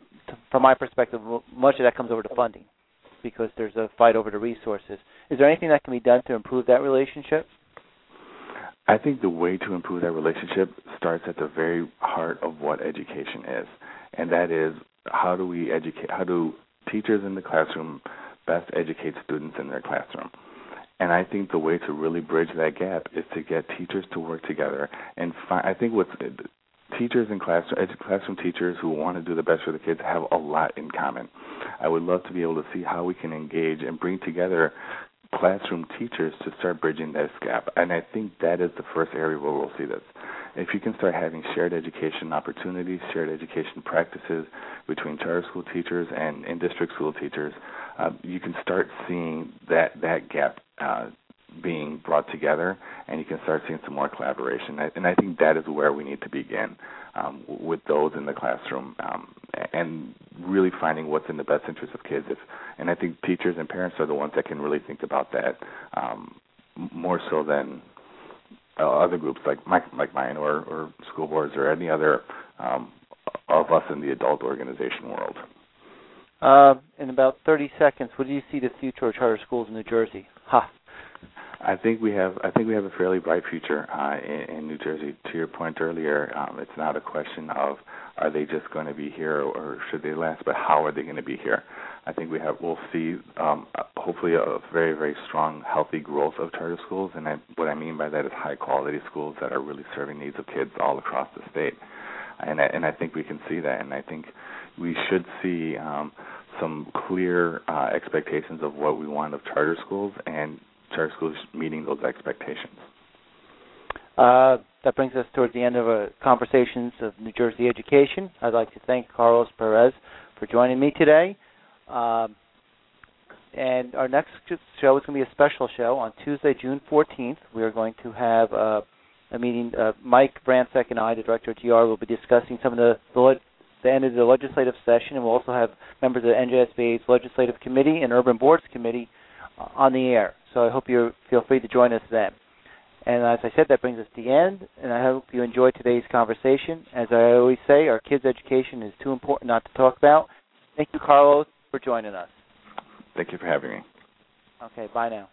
from 0.50 0.62
my 0.62 0.74
perspective, 0.74 1.20
much 1.54 1.74
of 1.74 1.84
that 1.84 1.96
comes 1.96 2.10
over 2.10 2.22
to 2.22 2.34
funding 2.34 2.64
because 3.22 3.50
there's 3.56 3.76
a 3.76 3.90
fight 3.98 4.16
over 4.16 4.30
the 4.30 4.38
resources. 4.38 4.98
Is 5.30 5.38
there 5.38 5.48
anything 5.48 5.70
that 5.70 5.82
can 5.82 5.92
be 5.92 6.00
done 6.00 6.22
to 6.26 6.34
improve 6.34 6.66
that 6.66 6.82
relationship? 6.82 7.46
I 8.88 8.98
think 8.98 9.20
the 9.20 9.28
way 9.28 9.56
to 9.58 9.74
improve 9.74 10.02
that 10.02 10.12
relationship 10.12 10.70
starts 10.96 11.24
at 11.26 11.36
the 11.36 11.48
very 11.48 11.90
heart 11.98 12.38
of 12.42 12.60
what 12.60 12.80
education 12.80 13.44
is, 13.48 13.66
and 14.14 14.30
that 14.30 14.50
is 14.52 14.74
how 15.06 15.34
do 15.36 15.46
we 15.46 15.72
educate? 15.72 16.10
How 16.10 16.22
do 16.24 16.54
teachers 16.90 17.24
in 17.24 17.34
the 17.34 17.42
classroom 17.42 18.00
best 18.46 18.70
educate 18.74 19.14
students 19.24 19.56
in 19.58 19.68
their 19.68 19.82
classroom? 19.82 20.30
And 21.00 21.12
I 21.12 21.24
think 21.24 21.50
the 21.50 21.58
way 21.58 21.78
to 21.78 21.92
really 21.92 22.20
bridge 22.20 22.48
that 22.56 22.78
gap 22.78 23.08
is 23.14 23.24
to 23.34 23.42
get 23.42 23.66
teachers 23.76 24.04
to 24.12 24.20
work 24.20 24.46
together 24.46 24.88
and. 25.16 25.32
I 25.50 25.74
think 25.74 25.92
what's 25.92 26.10
teachers 26.98 27.28
and 27.30 27.40
classroom 27.40 27.88
classroom 28.00 28.36
teachers 28.36 28.76
who 28.80 28.90
want 28.90 29.16
to 29.16 29.22
do 29.22 29.34
the 29.34 29.42
best 29.42 29.62
for 29.64 29.72
the 29.72 29.78
kids 29.78 30.00
have 30.02 30.22
a 30.30 30.36
lot 30.36 30.76
in 30.78 30.90
common. 30.90 31.28
I 31.80 31.88
would 31.88 32.02
love 32.02 32.22
to 32.24 32.32
be 32.32 32.42
able 32.42 32.56
to 32.56 32.68
see 32.72 32.82
how 32.82 33.04
we 33.04 33.14
can 33.14 33.32
engage 33.32 33.82
and 33.82 33.98
bring 33.98 34.18
together 34.20 34.72
classroom 35.36 35.86
teachers 35.98 36.32
to 36.44 36.52
start 36.58 36.80
bridging 36.80 37.12
this 37.12 37.30
gap. 37.40 37.68
And 37.76 37.92
I 37.92 38.00
think 38.12 38.32
that 38.40 38.60
is 38.60 38.70
the 38.76 38.84
first 38.94 39.12
area 39.14 39.38
where 39.38 39.52
we'll 39.52 39.72
see 39.78 39.84
this. 39.84 40.02
If 40.56 40.68
you 40.72 40.80
can 40.80 40.94
start 40.96 41.14
having 41.14 41.42
shared 41.54 41.72
education 41.74 42.32
opportunities, 42.32 43.00
shared 43.12 43.28
education 43.28 43.82
practices 43.84 44.46
between 44.88 45.18
charter 45.18 45.44
school 45.50 45.64
teachers 45.74 46.08
and 46.16 46.44
in 46.46 46.58
district 46.58 46.94
school 46.94 47.12
teachers, 47.12 47.52
uh, 47.98 48.10
you 48.22 48.40
can 48.40 48.54
start 48.62 48.88
seeing 49.06 49.52
that 49.68 50.00
that 50.00 50.30
gap 50.30 50.60
uh, 50.80 51.10
being 51.62 52.00
brought 52.04 52.30
together, 52.30 52.78
and 53.08 53.18
you 53.18 53.24
can 53.24 53.38
start 53.42 53.62
seeing 53.66 53.78
some 53.84 53.94
more 53.94 54.08
collaboration. 54.08 54.78
And 54.94 55.06
I 55.06 55.14
think 55.14 55.38
that 55.38 55.56
is 55.56 55.64
where 55.66 55.92
we 55.92 56.04
need 56.04 56.20
to 56.22 56.28
begin 56.28 56.76
um, 57.16 57.44
with 57.48 57.80
those 57.88 58.12
in 58.16 58.26
the 58.26 58.32
classroom, 58.32 58.94
um, 59.00 59.34
and 59.72 60.14
really 60.40 60.70
finding 60.80 61.08
what's 61.08 61.28
in 61.28 61.36
the 61.36 61.44
best 61.44 61.64
interest 61.68 61.94
of 61.94 62.02
kids. 62.04 62.26
If, 62.28 62.38
and 62.78 62.90
I 62.90 62.94
think 62.94 63.16
teachers 63.22 63.56
and 63.58 63.68
parents 63.68 63.96
are 63.98 64.06
the 64.06 64.14
ones 64.14 64.32
that 64.36 64.44
can 64.44 64.60
really 64.60 64.80
think 64.86 65.02
about 65.02 65.32
that 65.32 65.58
um, 65.94 66.36
more 66.92 67.20
so 67.30 67.42
than 67.42 67.80
uh, 68.78 68.88
other 68.98 69.16
groups 69.16 69.40
like 69.46 69.66
my, 69.66 69.80
like 69.96 70.12
mine 70.14 70.36
or, 70.36 70.60
or 70.64 70.92
school 71.12 71.26
boards 71.26 71.54
or 71.56 71.70
any 71.70 71.88
other 71.88 72.20
um, 72.58 72.92
of 73.48 73.70
us 73.72 73.82
in 73.90 74.00
the 74.00 74.12
adult 74.12 74.42
organization 74.42 75.08
world. 75.08 75.36
Uh, 76.42 76.74
in 76.98 77.08
about 77.08 77.38
30 77.46 77.70
seconds, 77.78 78.10
what 78.16 78.28
do 78.28 78.34
you 78.34 78.42
see 78.52 78.60
the 78.60 78.68
future 78.78 79.08
of 79.08 79.14
charter 79.14 79.38
schools 79.46 79.68
in 79.68 79.74
New 79.74 79.82
Jersey? 79.82 80.26
Ha. 80.46 80.70
I 81.66 81.74
think 81.74 82.00
we 82.00 82.12
have 82.12 82.38
I 82.44 82.52
think 82.52 82.68
we 82.68 82.74
have 82.74 82.84
a 82.84 82.90
fairly 82.90 83.18
bright 83.18 83.42
future 83.50 83.90
uh, 83.90 84.18
in, 84.24 84.56
in 84.56 84.68
New 84.68 84.78
Jersey. 84.78 85.16
To 85.32 85.36
your 85.36 85.48
point 85.48 85.80
earlier, 85.80 86.32
um, 86.36 86.60
it's 86.60 86.70
not 86.78 86.94
a 86.94 87.00
question 87.00 87.50
of 87.50 87.78
are 88.18 88.30
they 88.30 88.44
just 88.44 88.70
going 88.72 88.86
to 88.86 88.94
be 88.94 89.10
here 89.10 89.40
or 89.40 89.78
should 89.90 90.04
they 90.04 90.14
last, 90.14 90.44
but 90.44 90.54
how 90.54 90.84
are 90.84 90.92
they 90.92 91.02
going 91.02 91.16
to 91.16 91.22
be 91.24 91.36
here? 91.36 91.64
I 92.06 92.12
think 92.12 92.30
we 92.30 92.38
have 92.38 92.58
we'll 92.60 92.78
see 92.92 93.16
um, 93.36 93.66
hopefully 93.96 94.34
a 94.34 94.58
very 94.72 94.92
very 94.92 95.16
strong 95.26 95.64
healthy 95.66 95.98
growth 95.98 96.34
of 96.38 96.52
charter 96.52 96.78
schools, 96.86 97.10
and 97.16 97.26
I, 97.26 97.34
what 97.56 97.66
I 97.66 97.74
mean 97.74 97.98
by 97.98 98.10
that 98.10 98.24
is 98.24 98.32
high 98.32 98.54
quality 98.54 98.98
schools 99.10 99.34
that 99.40 99.52
are 99.52 99.60
really 99.60 99.84
serving 99.96 100.20
needs 100.20 100.36
of 100.38 100.46
kids 100.46 100.70
all 100.80 100.98
across 100.98 101.28
the 101.34 101.42
state, 101.50 101.74
and 102.46 102.60
I, 102.60 102.66
and 102.66 102.86
I 102.86 102.92
think 102.92 103.16
we 103.16 103.24
can 103.24 103.40
see 103.48 103.58
that, 103.58 103.80
and 103.80 103.92
I 103.92 104.02
think 104.02 104.26
we 104.80 104.96
should 105.10 105.24
see. 105.42 105.76
Um, 105.76 106.12
some 106.58 106.90
clear 107.06 107.60
uh, 107.68 107.90
expectations 107.94 108.60
of 108.62 108.72
what 108.72 108.98
we 108.98 109.06
want 109.06 109.34
of 109.34 109.44
charter 109.44 109.76
schools 109.84 110.14
and 110.24 110.58
charter 110.94 111.12
schools 111.16 111.36
meeting 111.54 111.84
those 111.84 112.02
expectations. 112.02 112.76
Uh, 114.16 114.58
that 114.84 114.96
brings 114.96 115.14
us 115.14 115.26
towards 115.34 115.52
the 115.52 115.62
end 115.62 115.76
of 115.76 115.86
our 115.86 116.08
conversations 116.22 116.92
of 117.02 117.12
New 117.20 117.32
Jersey 117.32 117.68
education. 117.68 118.30
I'd 118.40 118.54
like 118.54 118.72
to 118.74 118.80
thank 118.86 119.08
Carlos 119.12 119.48
Perez 119.58 119.92
for 120.38 120.46
joining 120.46 120.80
me 120.80 120.92
today. 120.96 121.36
Um, 121.88 122.34
and 123.54 123.94
our 123.94 124.08
next 124.08 124.30
show 124.80 124.96
is 124.96 125.02
going 125.06 125.18
to 125.18 125.24
be 125.24 125.30
a 125.30 125.32
special 125.32 125.68
show 125.76 125.96
on 125.98 126.12
Tuesday, 126.24 126.54
June 126.60 126.80
14th. 126.90 127.38
We 127.54 127.62
are 127.62 127.70
going 127.70 127.94
to 128.02 128.12
have 128.12 128.52
uh, 128.52 128.82
a 129.32 129.38
meeting. 129.38 129.72
Uh, 129.78 129.92
Mike 130.04 130.34
Vrancik 130.46 130.90
and 130.90 130.98
I, 130.98 131.14
the 131.14 131.22
director 131.22 131.52
of 131.52 131.56
GR, 131.56 131.68
will 131.68 131.96
be 131.96 132.06
discussing 132.06 132.58
some 132.62 132.72
of 132.72 132.78
the, 132.78 132.94
the 133.14 133.34
the 133.82 133.92
end 133.92 134.04
of 134.04 134.14
the 134.14 134.24
legislative 134.24 134.74
session, 134.84 135.16
and 135.16 135.22
we'll 135.22 135.32
also 135.32 135.52
have 135.52 135.70
members 136.02 136.24
of 136.24 136.30
the 136.30 136.34
NJSBA's 136.34 137.02
Legislative 137.08 137.54
Committee 137.60 138.00
and 138.02 138.12
Urban 138.12 138.36
Boards 138.36 138.64
Committee 138.72 139.08
uh, 139.58 139.68
on 139.74 139.92
the 139.92 140.06
air. 140.06 140.34
So 140.56 140.64
I 140.64 140.70
hope 140.70 140.88
you 140.88 141.10
feel 141.28 141.44
free 141.46 141.60
to 141.60 141.68
join 141.68 141.92
us 141.92 142.00
then. 142.10 142.30
And 143.04 143.22
as 143.22 143.38
I 143.42 143.54
said, 143.54 143.66
that 143.68 143.82
brings 143.82 143.98
us 143.98 144.06
to 144.16 144.22
the 144.22 144.30
end, 144.30 144.66
and 144.82 144.90
I 144.90 145.02
hope 145.02 145.26
you 145.30 145.42
enjoyed 145.42 145.74
today's 145.74 146.02
conversation. 146.10 146.86
As 146.94 147.08
I 147.10 147.32
always 147.32 147.58
say, 147.66 147.88
our 147.88 148.00
kids' 148.00 148.24
education 148.24 148.82
is 148.82 148.94
too 149.02 149.12
important 149.12 149.48
not 149.48 149.66
to 149.66 149.72
talk 149.74 149.98
about. 149.98 150.30
Thank 150.74 150.88
you, 150.94 150.98
Carlos, 150.98 151.46
for 151.70 151.78
joining 151.78 152.14
us. 152.14 152.30
Thank 153.14 153.32
you 153.32 153.38
for 153.38 153.46
having 153.46 153.70
me. 153.70 153.78
Okay, 154.62 154.88
bye 154.94 155.10
now. 155.10 155.28